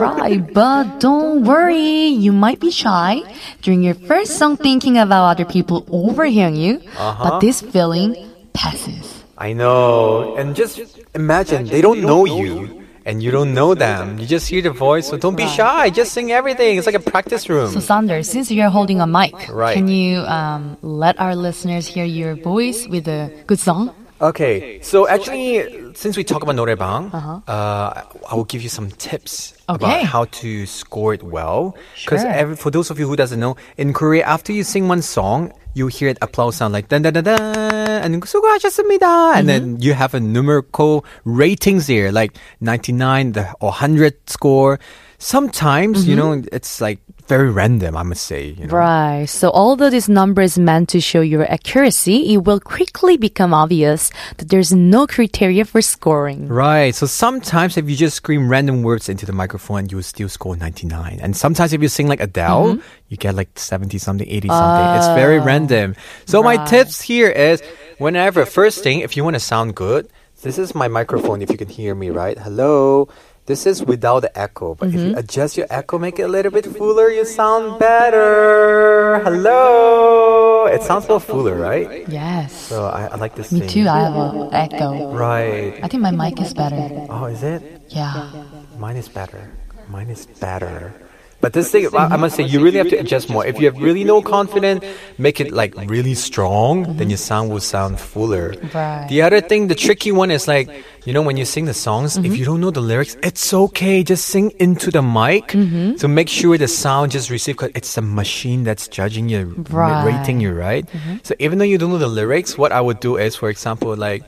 Right, 0.00 0.42
but 0.52 1.00
don't 1.00 1.44
worry, 1.44 2.06
you 2.08 2.32
might 2.32 2.60
be 2.60 2.70
shy 2.70 3.22
during 3.62 3.82
your 3.82 3.94
first 3.94 4.38
song 4.38 4.56
thinking 4.56 4.98
about 4.98 5.24
other 5.38 5.44
people 5.44 5.84
overhearing 5.90 6.56
you, 6.56 6.80
but 6.96 7.40
this 7.40 7.60
feeling 7.60 8.16
passes. 8.52 9.24
I 9.38 9.52
know. 9.52 10.36
And 10.36 10.54
just 10.54 10.80
imagine, 11.14 11.66
they 11.66 11.80
don't 11.80 12.00
know 12.00 12.24
you. 12.24 12.78
And 13.04 13.18
you 13.20 13.32
don't 13.32 13.52
know 13.52 13.74
them. 13.74 14.20
You 14.22 14.26
just 14.30 14.46
hear 14.46 14.62
the 14.62 14.70
voice, 14.70 15.08
so 15.10 15.16
don't 15.18 15.34
be 15.34 15.48
shy. 15.48 15.90
Just 15.90 16.12
sing 16.14 16.30
everything. 16.30 16.78
It's 16.78 16.86
like 16.86 16.94
a 16.94 17.02
practice 17.02 17.48
room. 17.50 17.72
So, 17.74 17.80
Sander, 17.80 18.22
since 18.22 18.48
you're 18.48 18.70
holding 18.70 19.00
a 19.00 19.08
mic, 19.08 19.34
Right. 19.50 19.74
can 19.74 19.88
you 19.88 20.20
um, 20.20 20.78
let 20.82 21.18
our 21.18 21.34
listeners 21.34 21.84
hear 21.90 22.04
your 22.04 22.36
voice 22.36 22.86
with 22.86 23.08
a 23.08 23.34
good 23.48 23.58
song? 23.58 23.90
Okay, 24.21 24.79
so 24.81 25.07
actually, 25.07 25.61
since 25.93 26.17
we 26.17 26.23
talk 26.23 26.41
about 26.41 26.55
노래방, 26.57 27.13
uh 27.47 28.01
I 28.25 28.33
will 28.33 28.45
give 28.49 28.63
you 28.63 28.69
some 28.69 28.89
tips 28.97 29.53
about 29.69 30.01
Okay. 30.01 30.03
how 30.05 30.25
to 30.41 30.65
score 30.65 31.13
it 31.13 31.21
well. 31.21 31.75
Because 32.01 32.25
Sure. 32.25 32.55
for 32.57 32.71
those 32.71 32.89
of 32.89 32.97
you 32.97 33.05
who 33.07 33.15
doesn't 33.15 33.39
know, 33.39 33.55
in 33.77 33.93
Korea, 33.93 34.25
after 34.25 34.51
you 34.51 34.63
sing 34.63 34.87
one 34.89 35.01
song, 35.05 35.51
you 35.77 35.85
hear 35.85 36.09
it 36.09 36.17
applause 36.25 36.57
sound 36.57 36.73
like 36.73 36.89
dan 36.89 37.05
dan 37.05 37.13
dan 37.13 37.29
dan, 37.29 38.01
and 38.01 38.17
수고하셨습니다, 38.25 39.37
and 39.37 39.45
then 39.47 39.77
you 39.77 39.93
have 39.93 40.17
a 40.17 40.19
numerical 40.19 41.05
ratings 41.23 41.85
here, 41.85 42.09
like 42.09 42.33
99 42.59 43.33
the, 43.37 43.45
or 43.61 43.69
100 43.69 44.17
score. 44.25 44.79
Sometimes, 45.22 46.08
you 46.08 46.16
know, 46.16 46.34
mm-hmm. 46.34 46.50
it's 46.50 46.80
like 46.80 46.98
very 47.28 47.48
random, 47.48 47.96
I 47.96 48.02
must 48.02 48.26
say. 48.26 48.58
You 48.58 48.66
know? 48.66 48.74
Right. 48.74 49.26
So 49.26 49.52
although 49.54 49.88
this 49.88 50.08
number 50.08 50.42
is 50.42 50.58
meant 50.58 50.88
to 50.90 51.00
show 51.00 51.20
your 51.20 51.46
accuracy, 51.48 52.34
it 52.34 52.38
will 52.38 52.58
quickly 52.58 53.16
become 53.16 53.54
obvious 53.54 54.10
that 54.38 54.48
there's 54.48 54.72
no 54.72 55.06
criteria 55.06 55.64
for 55.64 55.80
scoring. 55.80 56.48
Right. 56.48 56.92
So 56.92 57.06
sometimes 57.06 57.76
if 57.76 57.88
you 57.88 57.94
just 57.94 58.16
scream 58.16 58.48
random 58.48 58.82
words 58.82 59.08
into 59.08 59.24
the 59.24 59.32
microphone, 59.32 59.88
you 59.88 59.96
will 59.98 60.02
still 60.02 60.28
score 60.28 60.56
99. 60.56 61.20
And 61.22 61.36
sometimes 61.36 61.72
if 61.72 61.80
you 61.80 61.86
sing 61.86 62.08
like 62.08 62.18
Adele, 62.18 62.74
mm-hmm. 62.74 62.86
you 63.06 63.16
get 63.16 63.36
like 63.36 63.56
70 63.56 63.98
something, 63.98 64.26
80 64.26 64.48
something. 64.48 64.96
It's 64.98 65.14
very 65.14 65.38
oh. 65.38 65.44
random. 65.44 65.94
So 66.26 66.42
my 66.42 66.66
tips 66.66 67.00
here 67.00 67.30
is 67.30 67.62
whenever, 67.98 68.44
first 68.44 68.82
thing, 68.82 69.06
if 69.06 69.16
you 69.16 69.22
want 69.22 69.34
to 69.34 69.40
sound 69.40 69.76
good, 69.76 70.10
this 70.42 70.58
is 70.58 70.74
my 70.74 70.88
microphone 70.88 71.42
if 71.42 71.50
you 71.50 71.56
can 71.56 71.68
hear 71.68 71.94
me, 71.94 72.10
right? 72.10 72.36
Hello. 72.36 73.08
This 73.44 73.66
is 73.66 73.82
without 73.82 74.20
the 74.20 74.30
echo, 74.38 74.76
but 74.76 74.88
if 74.88 74.94
you 74.94 75.00
mm-hmm. 75.00 75.18
adjust 75.18 75.56
your 75.56 75.66
echo, 75.68 75.98
make 75.98 76.16
it 76.20 76.22
a 76.22 76.28
little 76.28 76.52
bit 76.52 76.64
fuller, 76.64 77.10
you 77.10 77.24
sound 77.24 77.80
better. 77.80 79.18
Hello. 79.24 80.66
It 80.66 80.80
sounds 80.82 81.06
a 81.06 81.14
little 81.14 81.18
fuller, 81.18 81.56
right? 81.56 82.08
Yes. 82.08 82.54
So 82.54 82.86
I, 82.86 83.06
I 83.06 83.16
like 83.16 83.34
this 83.34 83.50
Me 83.50 83.60
thing. 83.60 83.68
too. 83.68 83.88
I 83.88 83.98
have 83.98 84.14
an 84.14 84.54
echo. 84.54 85.10
Right. 85.12 85.74
I 85.82 85.88
think 85.88 86.04
my 86.04 86.12
mic 86.12 86.40
is 86.40 86.54
better. 86.54 86.86
Oh, 87.10 87.24
is 87.24 87.42
it? 87.42 87.82
Yeah. 87.88 88.30
Mine 88.78 88.96
is 88.96 89.08
better. 89.08 89.50
Mine 89.88 90.10
is 90.10 90.24
better. 90.38 90.94
But 91.42 91.52
this 91.52 91.72
thing, 91.72 91.90
I 91.98 92.14
I 92.14 92.16
must 92.16 92.36
say, 92.36 92.44
you 92.44 92.62
really 92.62 92.78
have 92.78 92.90
to 92.94 92.98
adjust 93.02 93.28
more. 93.28 93.44
If 93.44 93.58
you 93.58 93.66
have 93.66 93.76
really 93.82 94.04
no 94.04 94.22
confidence, 94.22 94.86
make 95.18 95.42
it 95.42 95.50
like 95.50 95.74
really 95.90 96.14
strong, 96.14 96.84
then 96.84 97.10
mm-hmm. 97.10 97.10
your 97.10 97.18
sound 97.18 97.50
will 97.50 97.58
sound 97.58 97.98
fuller. 97.98 98.54
Right. 98.72 99.10
The 99.10 99.22
other 99.26 99.40
thing, 99.42 99.66
the 99.66 99.74
tricky 99.74 100.12
one 100.14 100.30
is 100.30 100.46
like, 100.46 100.70
you 101.05 101.13
know, 101.13 101.21
when 101.21 101.37
you 101.37 101.45
sing 101.45 101.65
the 101.65 101.73
songs, 101.73 102.17
if 102.17 102.35
you 102.37 102.43
don't 102.45 102.59
know 102.59 102.71
the 102.71 102.81
lyrics, 102.81 103.15
it's 103.23 103.53
okay. 103.53 104.03
Just 104.03 104.25
sing 104.27 104.51
into 104.59 104.91
the 104.91 105.01
mic. 105.01 105.51
So 105.97 106.07
make 106.07 106.29
sure 106.29 106.57
the 106.57 106.67
sound 106.67 107.11
just 107.11 107.29
receive, 107.29 107.57
cause 107.57 107.71
it's 107.75 107.97
a 107.97 108.01
machine 108.01 108.63
that's 108.63 108.87
judging 108.87 109.29
you, 109.29 109.55
Right. 109.69 110.03
rating 110.05 110.39
you, 110.41 110.51
right? 110.53 110.85
So 111.23 111.33
even 111.39 111.57
though 111.59 111.65
you 111.65 111.77
don't 111.77 111.91
know 111.91 111.97
the 111.97 112.07
lyrics, 112.11 112.57
what 112.57 112.71
I 112.71 112.81
would 112.81 112.99
do 112.99 113.17
is, 113.17 113.35
for 113.35 113.49
example, 113.49 113.95
like, 113.95 114.23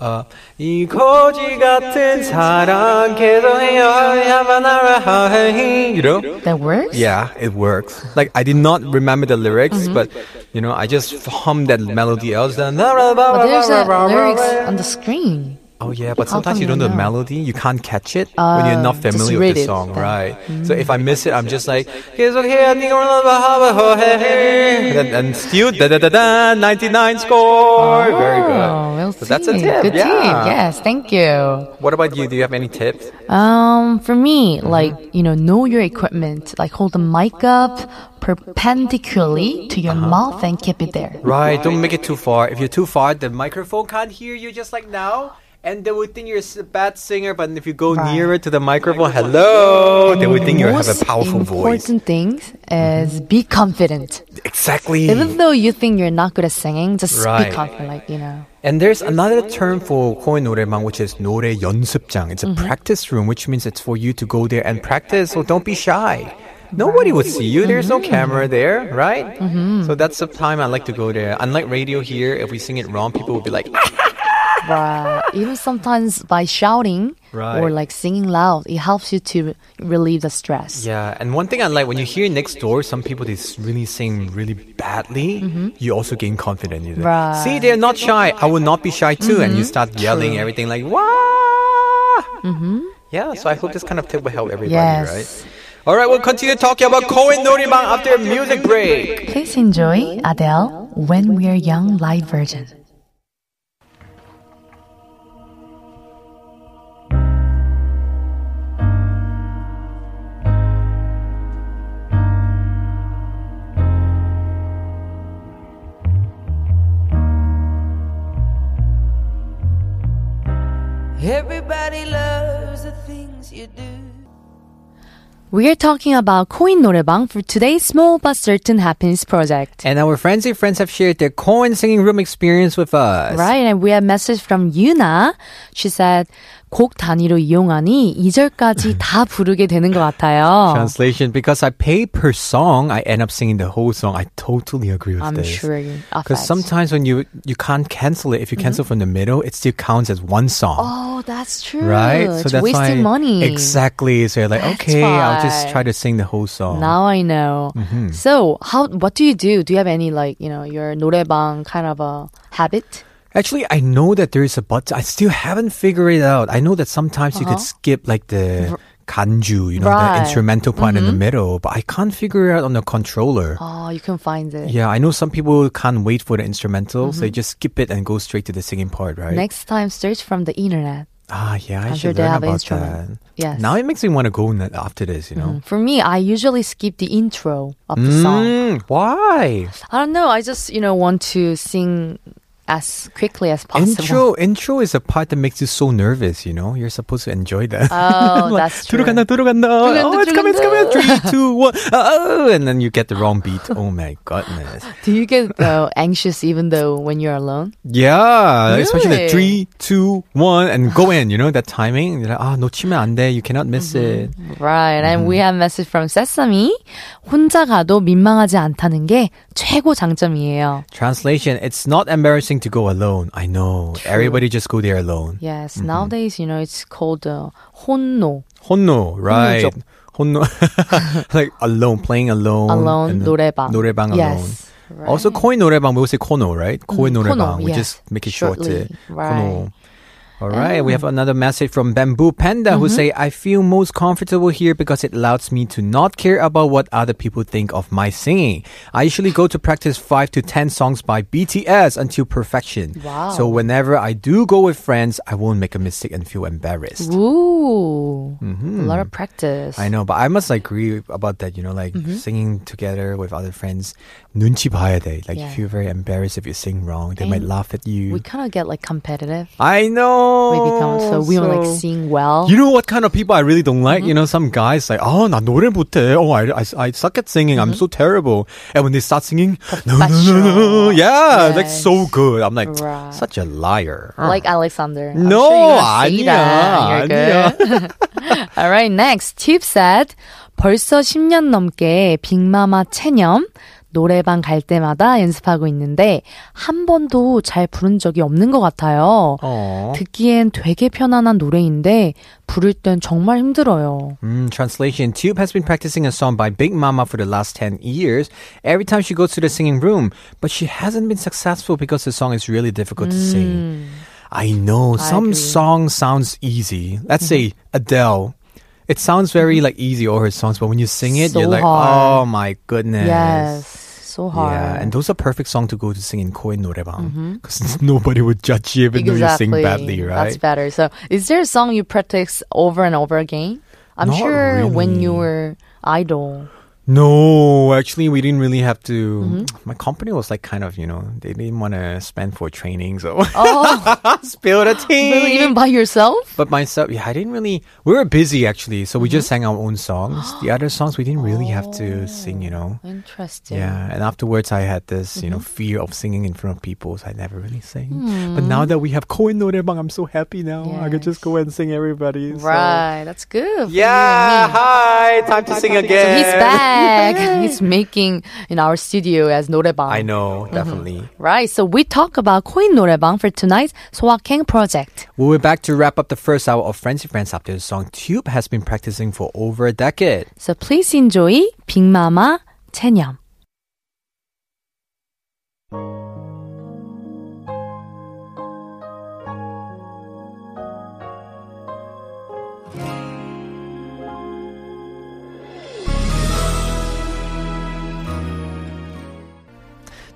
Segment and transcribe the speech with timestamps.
[0.00, 0.24] uh,
[0.58, 6.20] 이 거지 같은 사랑 계속해야만 알아, you know?
[6.44, 6.96] That works?
[6.96, 8.02] Yeah, it works.
[8.16, 10.08] Like I did not remember the lyrics, but
[10.52, 12.32] you know, I just hummed that melody.
[12.32, 15.58] Else than But there's that lyrics on the screen.
[15.79, 18.71] Oh yeah, but sometimes you don't know the melody, you can't catch it uh, when
[18.71, 19.95] you're not familiar with the song, it.
[19.95, 20.35] right?
[20.47, 20.65] Mm.
[20.65, 21.87] So if I miss it, I'm just like
[24.97, 27.37] and, and still da da da da 99 score.
[27.37, 28.47] Oh, Very good.
[28.49, 29.83] Well so that's a tip.
[29.83, 30.03] Good yeah.
[30.03, 30.45] tip.
[30.49, 31.29] Yes, thank you.
[31.79, 32.27] What about you?
[32.27, 33.11] Do you have any tips?
[33.29, 34.67] Um, for me, mm-hmm.
[34.67, 36.57] like you know, know your equipment.
[36.57, 40.09] Like hold the mic up perpendicularly to your uh-huh.
[40.09, 41.19] mouth and keep it there.
[41.21, 41.61] Right.
[41.61, 42.49] Don't make it too far.
[42.49, 44.51] If you're too far, the microphone can't hear you.
[44.51, 47.94] Just like now And they would think you're a bad singer, but if you go
[47.94, 48.14] Right.
[48.18, 51.86] nearer to the microphone, hello, they would think you have a Most powerful voice.
[51.86, 54.22] important things is be confident.
[54.44, 55.06] Exactly.
[55.06, 57.46] Even though you think you're not good at singing, just Right.
[57.46, 58.42] be confident, like, you know.
[58.64, 62.34] And there's another term for 코인 노래방, which is 노래 연습장.
[62.34, 62.58] It's a Mm-hmm.
[62.66, 65.30] practice room, which means it's for you to go there and practice.
[65.30, 66.26] So don't be shy.
[66.74, 67.66] Nobody would see you.
[67.70, 68.10] There's no Mm-hmm.
[68.10, 69.30] camera there, right?
[69.86, 71.36] So that's the time I like to go there.
[71.38, 73.95] Unlike radio here, if we sing it wrong, people will be like, "Ah!"
[74.67, 75.23] Right.
[75.33, 77.59] Even sometimes by shouting Right.
[77.59, 80.85] or like singing loud, it helps you to relieve the stress.
[80.85, 83.85] Yeah, and one thing I like when you hear next door, some people they really
[83.85, 85.41] sing really badly.
[85.41, 85.69] Mm-hmm.
[85.77, 86.97] You also gain confidence.
[86.97, 87.43] Right.
[87.43, 88.29] See, they're not shy.
[88.41, 89.73] I will not be shy too, and you mm-hmm.
[89.75, 91.03] start yelling everything like "Wah!"
[92.43, 92.79] Mm-hmm.
[93.11, 95.07] Yeah, so I hope this kind of tip will help everybody, Yes.
[95.11, 95.27] right?
[95.87, 99.27] All right, we'll continue talking about Koen Noribang after a music break.
[99.29, 102.67] Please enjoy Adele When We're Young live version.
[121.66, 123.82] Everybody loves the things you do.
[125.50, 129.84] We are talking about Coin 노래방 for today's small but certain happiness project.
[129.84, 133.36] And our frenzy friends have shared their Koen singing room experience with us.
[133.36, 135.34] Right, and we have a message from Yuna.
[135.74, 136.28] She said,
[136.70, 140.72] 곡 단위로 이용하니 2절까지 다 부르게 되는 것 같아요.
[140.74, 144.16] Translation: Because I pay per song, I end up singing the whole song.
[144.16, 145.46] I totally agree with I'm this.
[145.52, 149.06] sure you Because sometimes when you you can't cancel it, if you cancel from the
[149.06, 150.80] middle, it still counts as one song.
[150.80, 151.84] Oh, that's true.
[151.84, 152.24] Right?
[152.24, 153.44] It's that's wasting why, money.
[153.44, 154.26] Exactly.
[154.28, 155.72] So you're like, That's okay, I'll just why.
[155.72, 156.80] try to sing the whole song.
[156.80, 157.72] Now I know.
[157.76, 158.16] Mm-hmm.
[158.16, 158.88] So, how?
[158.88, 159.62] What do you do?
[159.62, 163.04] Do you have any like you know your 노래방 kind of a habit?
[163.37, 164.97] Actually, I know that there is a button.
[164.97, 166.49] I still haven't figured it out.
[166.49, 168.73] I know that sometimes you could skip like the
[169.07, 169.95] kanju, you know, Uh-huh.
[169.95, 170.03] Right.
[170.03, 170.13] Mm-hmm.
[170.15, 173.55] the instrumental part in the middle, but I can't figure it out on the controller.
[173.61, 174.69] Oh, you can find it.
[174.69, 177.89] Yeah, I know some people can't wait for the instrumental, so they just skip it
[177.93, 179.27] and go straight to the singing part, right?
[179.37, 179.45] Mm-hmm.
[179.47, 181.07] Next time, search from the internet.
[181.29, 183.19] Ah, yeah, I I'm should learn have about that.
[183.35, 183.59] Yes.
[183.59, 185.61] Now it makes me want to go n- after this, you know.
[185.63, 188.43] For me, I usually skip the intro of the song.
[188.43, 189.67] Mm, why?
[189.91, 190.27] I don't know.
[190.31, 192.17] I just you know want to sing
[192.68, 193.90] as quickly as possible.
[193.90, 196.46] Intro, intro is a part that makes you so nervous.
[196.46, 197.90] You know, you're supposed to enjoy that.
[197.90, 199.00] Oh, Like, that's true.
[199.02, 199.66] 들어간다, 들어간다.
[199.68, 200.86] Oh, it's coming, it's coming.
[200.86, 201.20] 들어간다.
[201.26, 201.74] Three, two, one.
[201.92, 203.60] Oh, and then you get the wrong beat.
[203.74, 204.84] Oh my goodness.
[205.04, 207.74] Do you get uh, anxious even though when you're alone?
[207.84, 209.28] Yeah, especially the Really?
[209.28, 211.30] three, two, one, and go in.
[211.30, 212.20] You know that timing.
[212.20, 213.34] You're like, ah, 놓치면 안 돼.
[213.34, 214.30] You cannot miss it.
[214.60, 215.02] Right.
[215.02, 215.26] And Mm-hmm.
[215.26, 216.70] we have a message from Sesame.
[217.30, 220.84] 혼자 가도 민망하지 않다는 게 최고 장점이에요.
[220.90, 223.30] Translation: It's not embarrassing to go alone.
[223.34, 223.94] I know.
[224.06, 225.38] Everybody just go there alone.
[225.40, 225.76] Yes.
[225.76, 225.86] Mm-hmm.
[225.86, 227.50] Nowadays, you know, it's called uh,
[227.86, 228.44] 혼노.
[228.64, 229.64] 혼노, right?
[229.64, 229.82] 혼노죠.
[230.14, 232.70] 혼노, like alone, playing alone.
[232.70, 233.70] Alone and 노래방.
[233.72, 234.18] 노래방 alone.
[234.18, 234.70] Yes.
[234.90, 235.08] Right.
[235.08, 236.80] Also, 코인 노래방, we will say 코노, right?
[236.80, 237.38] 코인 Mm, 노래방.
[237.38, 237.76] 코노, We yes.
[237.76, 238.56] just make it short.
[238.58, 239.32] Shortly, to right.
[239.32, 239.72] 코노.
[240.42, 242.80] All right, we have another message from Bamboo Panda Mm-hmm.
[242.80, 246.70] who say, I feel most comfortable here because it allows me to not care about
[246.70, 248.64] what other people think of my singing.
[248.92, 253.00] I usually go to practice 5 to 10 songs by BTS until perfection.
[253.04, 253.30] Wow.
[253.30, 257.12] So whenever I do go with friends, I won't make a mistake and feel embarrassed.
[257.14, 258.36] Ooh.
[258.42, 259.76] A lot of practice.
[259.76, 259.86] Mm-hmm.
[259.86, 261.56] I know, but I must agree about that.
[261.56, 262.14] You know, like Mm-hmm.
[262.18, 263.94] singing together with other friends.
[264.34, 265.22] 눈치 봐야 돼.
[265.28, 265.46] Like Yeah.
[265.46, 267.14] you feel very embarrassed if you sing wrong.
[267.14, 268.10] They might And laugh at you.
[268.12, 269.46] We kind of get like competitive.
[269.60, 270.25] I know.
[270.26, 272.46] Oh, we become so we don't like so- sing well.
[272.50, 274.00] You know what kind of people I really don't like?
[274.02, 274.08] Mm-hmm.
[274.08, 276.14] You know, some guys like, oh, 나 노래 못해.
[276.18, 277.58] Oh, I, I, I suck at singing.
[277.58, 277.78] I'm Mm-hmm.
[277.78, 278.48] so terrible.
[278.74, 280.90] And when they start singing, no, no, no, no, no.
[280.90, 281.82] Yeah, like Yes.
[281.82, 282.42] so good.
[282.42, 283.14] I'm like, Right.
[283.14, 284.14] such a liar.
[284.18, 285.12] like Alexander.
[285.14, 287.60] I'm No, sure you're gonna say 아니야, that.
[287.60, 288.48] You're good.
[288.56, 289.36] All right, next.
[289.38, 290.14] Tube said,
[290.56, 293.46] 벌써 10년 넘게 빅마마 체념
[293.97, 296.21] 노래방 갈 때마다 연습하고 있는데
[296.53, 299.37] 한 번도 잘 부른 적이 없는 것 같아요.
[299.43, 299.93] Aw.
[299.95, 302.13] 듣기엔 되게 편안한 노래인데
[302.45, 304.17] 부를 땐 정말 힘들어요.
[304.23, 307.79] Mm, translation Tube has been practicing a song by Big Mama for the last 10
[307.81, 308.29] years
[308.63, 312.11] every time she goes to the singing room, but she hasn't been successful because the
[312.13, 313.89] song is really difficult to sing.
[314.31, 315.41] I know, some agree.
[315.41, 316.99] song sounds easy.
[317.09, 318.35] Let's say Adele.
[318.87, 321.49] It sounds very like easy all her songs, but when you sing it, So you're
[321.51, 322.23] like, hard.
[322.23, 323.03] oh my goodness.
[323.07, 324.52] Yes, so hard.
[324.54, 328.20] Yeah, and those are perfect song to go to sing in Korean 노래방 because nobody
[328.20, 330.24] would judge you even though you sing badly, right?
[330.24, 330.70] That's better.
[330.70, 333.62] So, is there a song you practice over and over again?
[333.96, 335.18] I'm Not sure when you really.
[335.18, 336.48] were idol.
[336.87, 339.21] No, actually, we didn't really have to.
[339.21, 339.69] Mm-hmm.
[339.69, 342.99] My company was like kind of, you know, they didn't want to spend for training,
[342.99, 345.11] so Oh, spill the tea.
[345.11, 345.33] really?
[345.35, 346.33] Even by yourself?
[346.37, 347.61] But myself, yeah, I didn't really.
[347.83, 349.17] We were busy actually, so we Mm-hmm.
[349.19, 350.33] just sang our own songs.
[350.41, 352.79] the other songs we didn't really have to sing, you know.
[352.85, 353.57] Interesting.
[353.57, 355.59] Yeah, and afterwards I had this, you know, Mm-hmm.
[355.59, 357.89] fear of singing in front of people, so I never really sang.
[357.89, 358.35] Hmm.
[358.35, 360.63] But now that we have Koen Norebang, I'm so happy now.
[360.81, 362.31] I could just go and sing everybody.
[362.39, 363.69] so- Right, that's good.
[363.71, 365.21] Yeah, hi.
[365.27, 365.83] Time to sing again.
[365.83, 366.17] So again.
[366.17, 367.45] he's back comeback.
[367.45, 369.89] it's making in our studio as 노래방.
[369.91, 370.55] I know, mm-hmm.
[370.55, 370.95] definitely.
[371.01, 371.23] Mm-hmm.
[371.23, 371.49] Right.
[371.49, 375.07] So we talk about Coin 노래방 for tonight's Soakeng project.
[375.17, 377.89] We were back to wrap up the first hour of Frenzy Friends after the song
[377.91, 380.27] Tube has been practicing for over a decade.
[380.37, 383.17] So please enjoy Big Mama Chenyam.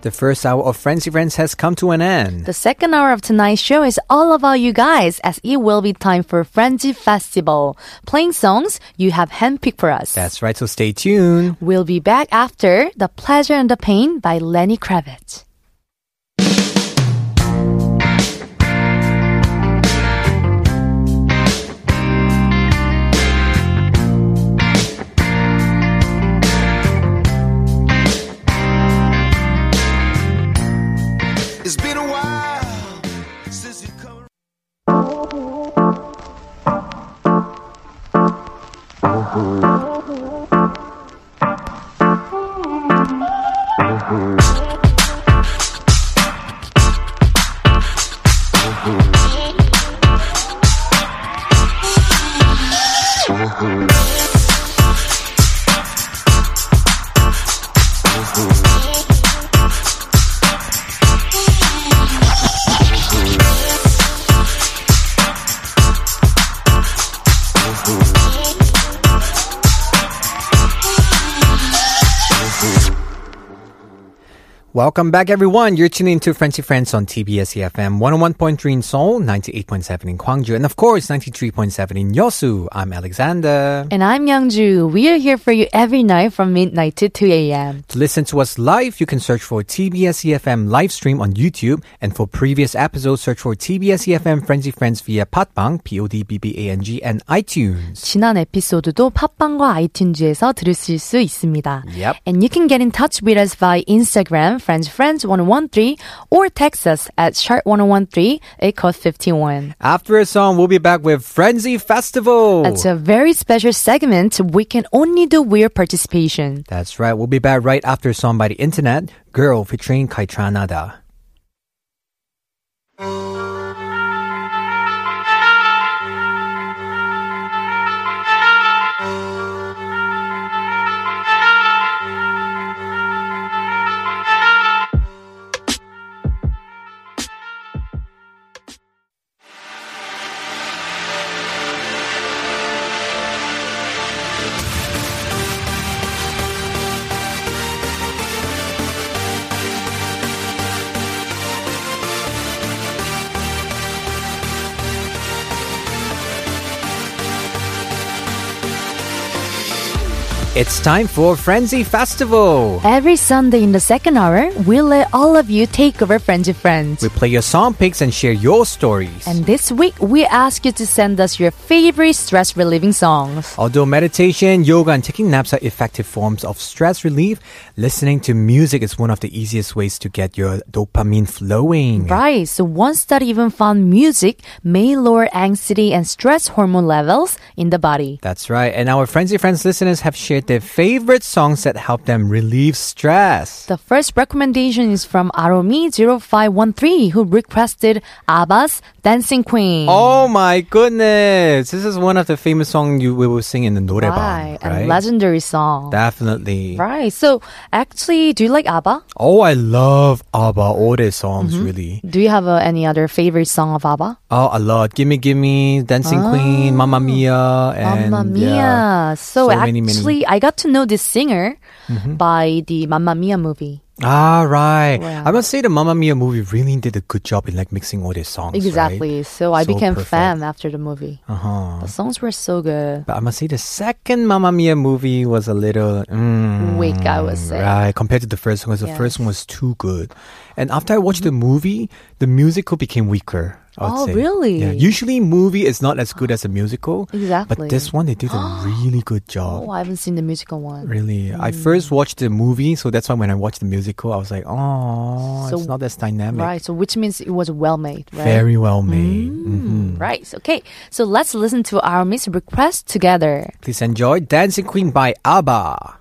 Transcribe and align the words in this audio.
The 0.01 0.09
first 0.09 0.47
hour 0.47 0.63
of 0.63 0.77
Frenzy 0.77 1.11
Friends 1.11 1.35
has 1.35 1.53
come 1.53 1.75
to 1.75 1.91
an 1.91 2.01
end. 2.01 2.45
The 2.45 2.53
second 2.53 2.95
hour 2.95 3.11
of 3.13 3.21
tonight's 3.21 3.61
show 3.61 3.83
is 3.83 3.99
all 4.09 4.33
about 4.33 4.59
you 4.59 4.73
guys 4.73 5.19
as 5.19 5.39
it 5.43 5.57
will 5.57 5.83
be 5.83 5.93
time 5.93 6.23
for 6.23 6.43
Frenzy 6.43 6.91
Festival, 6.91 7.77
playing 8.07 8.31
songs 8.31 8.79
you 8.97 9.11
have 9.11 9.29
handpicked 9.29 9.77
for 9.77 9.91
us. 9.91 10.13
That's 10.13 10.41
right, 10.41 10.57
so 10.57 10.65
stay 10.65 10.91
tuned. 10.91 11.57
We'll 11.61 11.85
be 11.85 11.99
back 11.99 12.29
after 12.31 12.89
The 12.95 13.09
Pleasure 13.09 13.53
and 13.53 13.69
the 13.69 13.77
Pain 13.77 14.17
by 14.17 14.39
Lenny 14.39 14.75
Kravitz. 14.77 15.45
Welcome 74.81 75.11
back, 75.11 75.29
everyone. 75.29 75.77
You're 75.77 75.93
tuning 75.93 76.19
to 76.21 76.33
Frenzy 76.33 76.63
Friends 76.63 76.95
on 76.95 77.05
TBS 77.05 77.53
EFM 77.53 77.99
101.3 77.99 78.73
in 78.73 78.81
Seoul, 78.81 79.21
98.7 79.21 80.09
in 80.09 80.17
Gwangju, 80.17 80.55
and 80.55 80.65
of 80.65 80.75
course, 80.75 81.05
93.7 81.05 81.95
in 81.95 82.13
Yeosu. 82.13 82.67
I'm 82.71 82.91
Alexander. 82.91 83.85
And 83.91 84.03
I'm 84.03 84.25
Youngju. 84.25 84.91
We 84.91 85.07
are 85.09 85.17
here 85.17 85.37
for 85.37 85.51
you 85.51 85.67
every 85.71 86.01
night 86.01 86.33
from 86.33 86.53
midnight 86.53 86.95
to 86.95 87.09
2 87.09 87.27
a.m. 87.27 87.83
To 87.89 87.99
listen 87.99 88.25
to 88.33 88.41
us 88.41 88.57
live, 88.57 88.99
you 88.99 89.05
can 89.05 89.19
search 89.19 89.43
for 89.43 89.61
TBS 89.61 90.25
EFM 90.25 90.67
live 90.67 90.91
stream 90.91 91.21
on 91.21 91.33
YouTube, 91.33 91.83
and 92.01 92.15
for 92.15 92.25
previous 92.25 92.73
episodes, 92.73 93.21
search 93.21 93.41
for 93.41 93.53
TBS 93.53 94.09
EFM 94.09 94.47
Frenzy 94.47 94.71
Friends 94.71 95.01
via 95.01 95.27
Podbbang, 95.27 95.83
P-O-D-B-B-A-N-G, 95.83 97.03
and 97.03 97.23
iTunes. 97.27 98.01
지난 98.01 98.35
에피소드도 98.35 99.11
팟빵과 99.11 99.75
iTunes에서 99.75 100.55
들으실 100.55 100.97
수 100.97 101.19
있습니다. 101.19 101.83
Yep. 101.95 102.17
And 102.25 102.41
you 102.41 102.49
can 102.49 102.65
get 102.65 102.81
in 102.81 102.89
touch 102.89 103.21
with 103.21 103.37
us 103.37 103.53
via 103.53 103.83
Instagram, 103.83 104.59
frenzy 104.71 104.89
friends 104.89 105.25
1013, 105.25 105.97
or 106.29 106.47
text 106.47 106.87
us 106.87 107.09
at 107.17 107.35
sharp 107.35 107.65
1013, 107.65 108.39
it 108.59 108.77
costs 108.77 109.03
51. 109.03 109.75
After 109.81 110.17
a 110.17 110.25
song, 110.25 110.55
we'll 110.55 110.69
be 110.69 110.77
back 110.77 111.01
with 111.03 111.25
Frenzy 111.25 111.77
Festival. 111.77 112.65
It's 112.65 112.85
a 112.85 112.95
very 112.95 113.33
special 113.33 113.73
segment 113.73 114.39
we 114.39 114.63
can 114.63 114.85
only 114.93 115.25
do 115.25 115.41
with 115.41 115.59
your 115.59 115.69
participation. 115.69 116.63
That's 116.69 116.99
right. 116.99 117.13
We'll 117.13 117.27
be 117.27 117.39
back 117.39 117.65
right 117.65 117.83
after 117.83 118.09
a 118.09 118.13
song 118.13 118.37
by 118.37 118.47
the 118.47 118.55
internet, 118.55 119.11
Girl 119.33 119.65
featuring 119.65 120.07
Kaytranada. 120.07 121.00
It's 160.61 160.79
time 160.79 161.07
for 161.07 161.35
Frenzy 161.35 161.83
Festival. 161.83 162.79
Every 162.83 163.15
Sunday 163.15 163.63
in 163.63 163.71
the 163.71 163.79
second 163.79 164.15
hour, 164.15 164.51
we'll 164.67 164.85
let 164.85 165.11
all 165.11 165.35
of 165.35 165.49
you 165.49 165.65
take 165.65 166.03
over 166.03 166.19
Frenzy 166.19 166.53
Friends. 166.53 167.01
We 167.01 167.09
play 167.09 167.29
your 167.29 167.41
song 167.41 167.73
picks 167.73 167.99
and 168.01 168.13
share 168.13 168.31
your 168.31 168.67
stories. 168.67 169.25
And 169.25 169.43
this 169.43 169.71
week, 169.71 169.97
we 169.99 170.23
ask 170.25 170.63
you 170.63 170.71
to 170.73 170.85
send 170.85 171.19
us 171.19 171.39
your 171.39 171.49
favorite 171.49 172.13
stress 172.13 172.55
relieving 172.55 172.91
songs. 172.91 173.55
Although 173.57 173.87
meditation, 173.87 174.63
yoga, 174.63 174.91
and 174.91 175.03
taking 175.03 175.31
naps 175.31 175.51
are 175.51 175.59
effective 175.63 176.05
forms 176.05 176.43
of 176.43 176.61
stress 176.61 177.03
relief, 177.03 177.39
listening 177.75 178.19
to 178.19 178.35
music 178.35 178.83
is 178.83 178.99
one 178.99 179.09
of 179.09 179.19
the 179.21 179.35
easiest 179.35 179.75
ways 179.75 179.97
to 179.97 180.09
get 180.09 180.37
your 180.37 180.59
dopamine 180.69 181.27
flowing. 181.27 182.05
Right, 182.05 182.47
so 182.47 182.63
one 182.65 182.93
study 182.93 183.25
even 183.29 183.49
found 183.49 183.89
music 183.89 184.41
may 184.63 184.95
lower 184.95 185.27
anxiety 185.35 185.91
and 185.91 186.05
stress 186.05 186.49
hormone 186.49 186.85
levels 186.85 187.39
in 187.57 187.71
the 187.71 187.79
body. 187.79 188.19
That's 188.21 188.47
right. 188.47 188.75
And 188.75 188.89
our 188.89 189.07
Frenzy 189.07 189.37
Friends 189.39 189.65
listeners 189.65 190.01
have 190.01 190.15
shared 190.15 190.50
their 190.50 190.60
favorite 190.60 191.22
songs 191.22 191.62
that 191.62 191.76
help 191.76 192.04
them 192.06 192.28
relieve 192.28 192.76
stress. 192.76 193.66
The 193.66 193.78
first 193.78 194.16
recommendation 194.16 194.90
is 194.90 195.04
from 195.04 195.30
Aromi0513 195.34 197.12
who 197.12 197.24
requested 197.24 198.02
ABBA's 198.28 198.82
Dancing 199.02 199.44
Queen. 199.44 199.86
Oh 199.88 200.26
my 200.28 200.60
goodness. 200.62 201.70
This 201.70 201.84
is 201.84 201.96
one 201.98 202.16
of 202.16 202.26
the 202.26 202.36
famous 202.36 202.68
songs 202.68 203.02
you 203.02 203.14
we 203.14 203.26
will 203.26 203.42
sing 203.42 203.64
in 203.64 203.74
the 203.74 203.80
노래방. 203.80 204.16
right, 204.18 204.58
Right. 204.62 204.84
a 204.84 204.86
legendary 204.86 205.40
song. 205.40 205.90
Definitely. 205.90 206.76
Right, 206.76 207.12
so 207.12 207.40
actually, 207.72 208.32
do 208.32 208.42
you 208.44 208.50
like 208.50 208.66
ABBA? 208.66 209.02
Oh, 209.16 209.40
I 209.40 209.54
love 209.54 210.22
ABBA, 210.34 210.60
all 210.60 210.96
their 210.96 211.12
songs, 211.12 211.54
Mm-hmm. 211.54 211.64
really. 211.64 212.00
Do 212.04 212.18
you 212.20 212.28
have 212.28 212.46
uh, 212.46 212.56
any 212.58 212.84
other 212.86 213.06
favorite 213.06 213.46
song 213.48 213.74
of 213.74 213.84
ABBA? 213.86 214.18
Oh, 214.30 214.50
a 214.52 214.58
lot. 214.58 214.94
Gimme 214.94 215.18
Gimme, 215.18 215.82
Dancing 215.86 216.18
Queen, 216.30 216.74
Mamma 216.74 216.98
Mia, 216.98 217.70
and 217.78 218.10
Mamma 218.10 218.24
Mia. 218.26 218.50
yeah. 218.50 219.14
so, 219.14 219.48
so 219.48 219.56
many, 219.56 219.80
many. 219.80 219.92
actually, 219.92 220.26
I 220.26 220.38
got 220.41 220.57
to 220.65 220.67
know 220.67 220.83
this 220.89 221.01
singer 221.05 221.55
by 222.17 222.63
the 222.67 222.87
Mamma 222.87 223.13
Mia 223.15 223.37
movie. 223.37 223.81
Ah, 224.03 224.41
right. 224.49 224.97
Wow. 224.97 225.23
I 225.25 225.31
must 225.31 225.45
say 225.53 225.61
the 225.61 225.69
Mamma 225.69 225.93
Mia 225.93 226.15
movie 226.17 226.41
really 226.41 226.73
did 226.81 226.95
a 226.97 227.01
good 227.05 227.21
job 227.23 227.45
in 227.47 227.53
like 227.55 227.69
mixing 227.71 228.01
all 228.01 228.13
their 228.17 228.23
songs. 228.25 228.57
Exactly. 228.57 229.21
So 229.21 229.53
I 229.53 229.61
So 229.61 229.73
became 229.77 229.93
perfect. 229.93 230.09
fan 230.09 230.41
after 230.41 230.71
the 230.73 230.81
movie. 230.81 231.21
Uh 231.29 231.35
huh. 231.37 231.79
The 231.85 231.87
songs 231.87 232.17
were 232.17 232.31
so 232.33 232.63
good. 232.65 233.05
But 233.05 233.17
I 233.17 233.19
must 233.21 233.37
say 233.37 233.45
the 233.45 233.61
second 233.61 234.25
Mamma 234.25 234.49
Mia 234.51 234.73
movie 234.75 235.21
was 235.29 235.45
a 235.47 235.53
little 235.53 236.01
mm, 236.09 236.81
Weak, 236.81 237.05
I 237.05 237.21
would 237.21 237.37
say. 237.37 237.61
Right, 237.61 237.93
compared 237.93 238.25
to 238.25 238.27
the 238.27 238.41
first 238.41 238.65
one, 238.65 238.73
because 238.75 238.89
the 238.89 238.95
first 238.97 239.19
one 239.21 239.27
was 239.29 239.45
too 239.45 239.75
good. 239.77 240.09
And 240.57 240.71
after 240.73 240.95
I 240.95 240.97
watched 240.97 241.21
the 241.21 241.31
movie, 241.31 241.85
the 242.17 242.25
musical 242.25 242.77
became 242.81 243.05
weaker. 243.05 243.60
I 243.77 243.85
Mm-hmm. 243.87 243.95
Oh, 243.97 244.05
say. 244.05 244.13
really? 244.13 244.55
Yeah. 244.59 244.71
Usually, 244.71 245.19
movie 245.19 245.65
is 245.65 245.81
not 245.81 245.97
as 245.99 246.11
good 246.13 246.29
as 246.29 246.43
a 246.43 246.49
musical. 246.49 247.07
Exactly. 247.13 247.55
But 247.55 247.69
this 247.69 247.93
one, 247.93 248.05
they 248.05 248.15
did 248.15 248.29
a 248.33 248.61
really 248.83 249.01
good 249.01 249.27
job. 249.29 249.63
Oh, 249.67 249.71
I 249.71 249.79
haven't 249.79 249.97
seen 249.97 250.15
the 250.15 250.21
musical 250.21 250.59
one. 250.59 250.87
Really, 250.87 251.31
I 251.33 251.51
Mm. 251.51 251.55
first 251.63 251.89
watched 251.89 252.17
the 252.19 252.29
movie, 252.29 252.75
so 252.75 252.89
that's 252.91 253.07
why 253.07 253.15
when 253.15 253.31
I 253.31 253.35
watched 253.35 253.59
the 253.61 253.65
musical, 253.65 254.11
I 254.11 254.17
was 254.17 254.29
like, 254.29 254.43
"Oh, 254.45 255.47
So- 255.49 255.57
it's 255.57 255.67
not 255.67 255.81
as 255.83 255.95
dynamic." 255.95 256.41
Right. 256.41 256.61
So 256.63 256.73
which 256.73 256.97
means 256.97 257.21
it 257.21 257.31
was 257.31 257.49
well 257.49 257.77
made, 257.77 258.11
right? 258.11 258.23
Very 258.27 258.57
well 258.57 258.81
made. 258.83 259.31
Mhm. 259.31 259.99
Right. 259.99 260.27
Okay. 260.43 260.63
So 260.89 261.05
let's 261.05 261.33
listen 261.33 261.63
to 261.71 261.79
our 261.81 262.03
Miss 262.03 262.27
request 262.27 262.87
together. 262.87 263.49
Please 263.61 263.81
enjoy 263.81 264.19
"Dancing 264.19 264.65
Queen" 264.65 264.91
by 264.91 265.13
ABBA. 265.23 266.00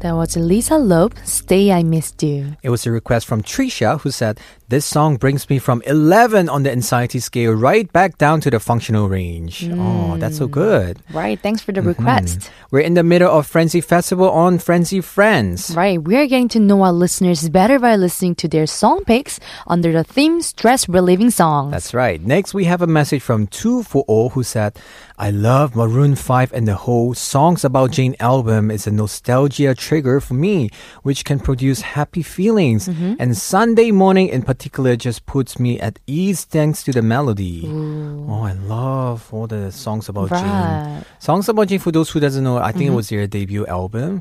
That 0.00 0.14
was 0.16 0.34
Lisa 0.36 0.78
Loeb, 0.78 1.12
Stay 1.24 1.70
I 1.72 1.82
Missed 1.82 2.22
You. 2.22 2.56
It 2.62 2.70
was 2.70 2.86
a 2.86 2.90
request 2.90 3.26
from 3.26 3.42
Trisha, 3.42 4.00
who 4.00 4.10
said, 4.10 4.40
"This 4.68 4.86
song 4.86 5.16
brings 5.16 5.48
me 5.50 5.58
from 5.58 5.82
11 5.84 6.48
on 6.48 6.62
the 6.62 6.72
anxiety 6.72 7.20
scale 7.20 7.52
right 7.52 7.84
back 7.92 8.16
down 8.16 8.40
to 8.40 8.50
the 8.50 8.60
functional 8.60 9.10
range." 9.10 9.68
Oh, 9.70 10.16
that's 10.16 10.38
so 10.38 10.46
good. 10.48 10.98
Right. 11.12 11.38
Thanks 11.38 11.60
for 11.60 11.72
the 11.72 11.80
Mm-hmm. 11.80 11.88
request. 12.00 12.50
We're 12.70 12.80
in 12.80 12.94
the 12.94 13.02
middle 13.02 13.30
of 13.30 13.46
Frenzy 13.46 13.82
Festival 13.82 14.30
on 14.30 14.58
Frenzy 14.58 15.02
Friends. 15.02 15.74
Right. 15.76 16.00
We're 16.02 16.26
getting 16.26 16.48
to 16.56 16.60
know 16.60 16.80
our 16.82 16.92
listeners 16.94 17.48
better 17.50 17.78
by 17.78 17.96
listening 17.96 18.36
to 18.36 18.48
their 18.48 18.66
song 18.66 19.04
picks 19.04 19.38
under 19.66 19.92
the 19.92 20.04
theme 20.04 20.40
stress 20.40 20.88
relieving 20.88 21.28
songs. 21.30 21.72
That's 21.72 21.92
right. 21.92 22.22
Next, 22.24 22.54
we 22.54 22.64
have 22.64 22.80
a 22.80 22.86
message 22.86 23.20
from 23.22 23.48
2 23.48 23.82
for 23.82 24.04
All 24.08 24.30
who 24.30 24.42
said, 24.44 24.78
I 25.20 25.28
love 25.28 25.76
Maroon 25.76 26.14
5 26.16 26.54
and 26.54 26.66
the 26.66 26.74
whole 26.76 27.12
Songs 27.12 27.62
About 27.62 27.90
Jane 27.90 28.16
album 28.20 28.70
is 28.70 28.86
a 28.86 28.90
nostalgia 28.90 29.74
trigger 29.74 30.18
for 30.18 30.32
me, 30.32 30.70
which 31.02 31.26
can 31.26 31.38
produce 31.38 31.82
happy 31.82 32.22
feelings. 32.22 32.88
Mm-hmm. 32.88 33.16
And 33.20 33.36
Sunday 33.36 33.90
morning 33.90 34.28
in 34.28 34.40
particular 34.40 34.96
just 34.96 35.26
puts 35.26 35.60
me 35.60 35.78
at 35.78 35.98
ease 36.06 36.44
thanks 36.44 36.82
to 36.84 36.92
the 36.92 37.02
melody. 37.02 37.64
Oh, 37.68 38.40
I 38.44 38.52
love 38.64 39.28
all 39.30 39.46
the 39.46 39.70
songs 39.70 40.08
about 40.08 40.30
Right. 40.30 40.40
Mm-hmm. 40.42 40.94
Jane. 40.94 41.04
Songs 41.18 41.50
About 41.50 41.68
Jane, 41.68 41.80
for 41.80 41.92
those 41.92 42.08
who 42.08 42.18
doesn't 42.18 42.42
know, 42.42 42.56
I 42.56 42.72
think 42.72 42.88
it 42.90 42.94
was 42.94 43.10
their 43.10 43.26
debut 43.26 43.66
album. 43.66 44.20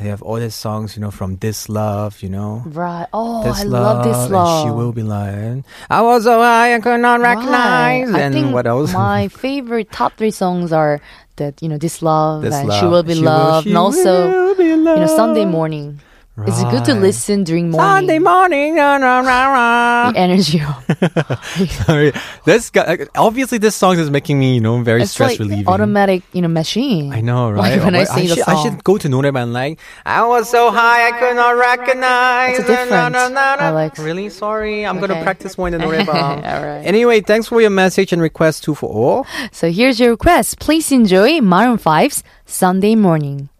They 0.00 0.08
have 0.08 0.20
all 0.20 0.40
the 0.40 0.50
songs, 0.50 0.96
you 0.96 1.00
know, 1.00 1.12
from 1.12 1.36
This 1.36 1.68
Love, 1.68 2.22
you 2.22 2.28
know. 2.28 2.64
Right. 2.66 3.06
Oh, 3.12 3.44
This 3.44 3.60
I 3.60 3.62
love 3.70 4.02
this 4.02 4.16
and 4.16 4.32
love. 4.32 4.66
She 4.66 4.72
will 4.72 4.90
be 4.90 5.04
lying. 5.04 5.64
I 5.88 6.02
was 6.02 6.24
so 6.24 6.40
high 6.42 6.74
I 6.74 6.80
could 6.80 6.98
not 6.98 7.20
recognize. 7.20 8.08
Right. 8.10 8.18
I 8.20 8.24
And 8.24 8.34
think 8.34 8.52
what 8.52 8.66
else? 8.66 8.92
my 8.92 9.28
favorite 9.46 9.92
top 9.92 10.16
three 10.18 10.32
songs 10.40 10.72
are 10.72 10.94
that 11.40 11.60
you 11.62 11.68
know 11.70 11.78
this 11.86 11.96
love 12.02 12.42
This 12.42 12.54
and 12.56 12.68
Love. 12.68 12.78
she 12.80 12.86
will 12.92 13.04
be 13.04 13.14
She 13.14 13.20
will- 13.20 13.32
loved, 13.32 13.64
she 13.64 13.70
and 13.72 13.78
also 13.84 14.12
will 14.32 14.56
be 14.56 14.68
you 14.72 14.76
know 15.02 15.06
Sunday 15.20 15.44
loved. 15.46 15.54
Right. 16.40 16.48
It's 16.48 16.64
good 16.64 16.86
to 16.86 16.94
listen 16.94 17.44
during 17.44 17.68
morning. 17.70 17.86
Sunday 17.86 18.18
morning, 18.18 18.76
the 18.76 20.12
energy. 20.16 20.58
Sorry, 21.84 22.12
this 22.46 22.70
guy, 22.70 23.06
obviously 23.14 23.58
this 23.58 23.76
song 23.76 23.98
is 23.98 24.10
making 24.10 24.38
me, 24.38 24.54
you 24.54 24.60
know, 24.62 24.80
very 24.82 25.02
it's 25.02 25.10
stress 25.10 25.32
like 25.32 25.38
relieving. 25.40 25.68
Automatic, 25.68 26.22
you 26.32 26.40
know, 26.40 26.48
machine. 26.48 27.12
I 27.12 27.20
know, 27.20 27.50
right? 27.50 27.76
Like 27.76 27.84
when 27.84 27.94
I, 27.94 28.00
I 28.00 28.04
sing 28.04 28.16
I 28.16 28.20
the 28.22 28.34
should, 28.36 28.44
song, 28.44 28.56
I 28.56 28.62
should 28.62 28.84
go 28.84 28.96
to 28.96 29.06
Noreban 29.08 29.52
like 29.52 29.80
I 30.06 30.26
was 30.26 30.48
so 30.48 30.70
high 30.70 31.08
I 31.08 31.12
could 31.20 31.36
not 31.36 31.56
recognize. 31.58 32.58
It's 32.58 32.68
a 32.70 32.72
different, 32.72 33.12
na, 33.12 33.28
na. 33.28 33.56
Alex. 33.60 33.98
Really 33.98 34.30
sorry. 34.30 34.86
I'm 34.86 34.96
okay. 34.96 35.08
gonna 35.08 35.22
practice 35.22 35.58
more 35.58 35.68
in 35.68 35.74
the 35.74 35.78
Noreban. 35.84 36.08
all 36.08 36.64
right. 36.64 36.86
Anyway, 36.86 37.20
thanks 37.20 37.48
for 37.48 37.60
your 37.60 37.68
message 37.68 38.14
and 38.14 38.22
request 38.22 38.64
too 38.64 38.74
for 38.74 38.88
all. 38.88 39.26
So 39.52 39.70
here's 39.70 40.00
your 40.00 40.12
request. 40.12 40.58
Please 40.58 40.90
enjoy 40.90 41.42
Maroon 41.42 41.76
5's 41.76 42.24
Sunday 42.46 42.94
Morning. 42.94 43.50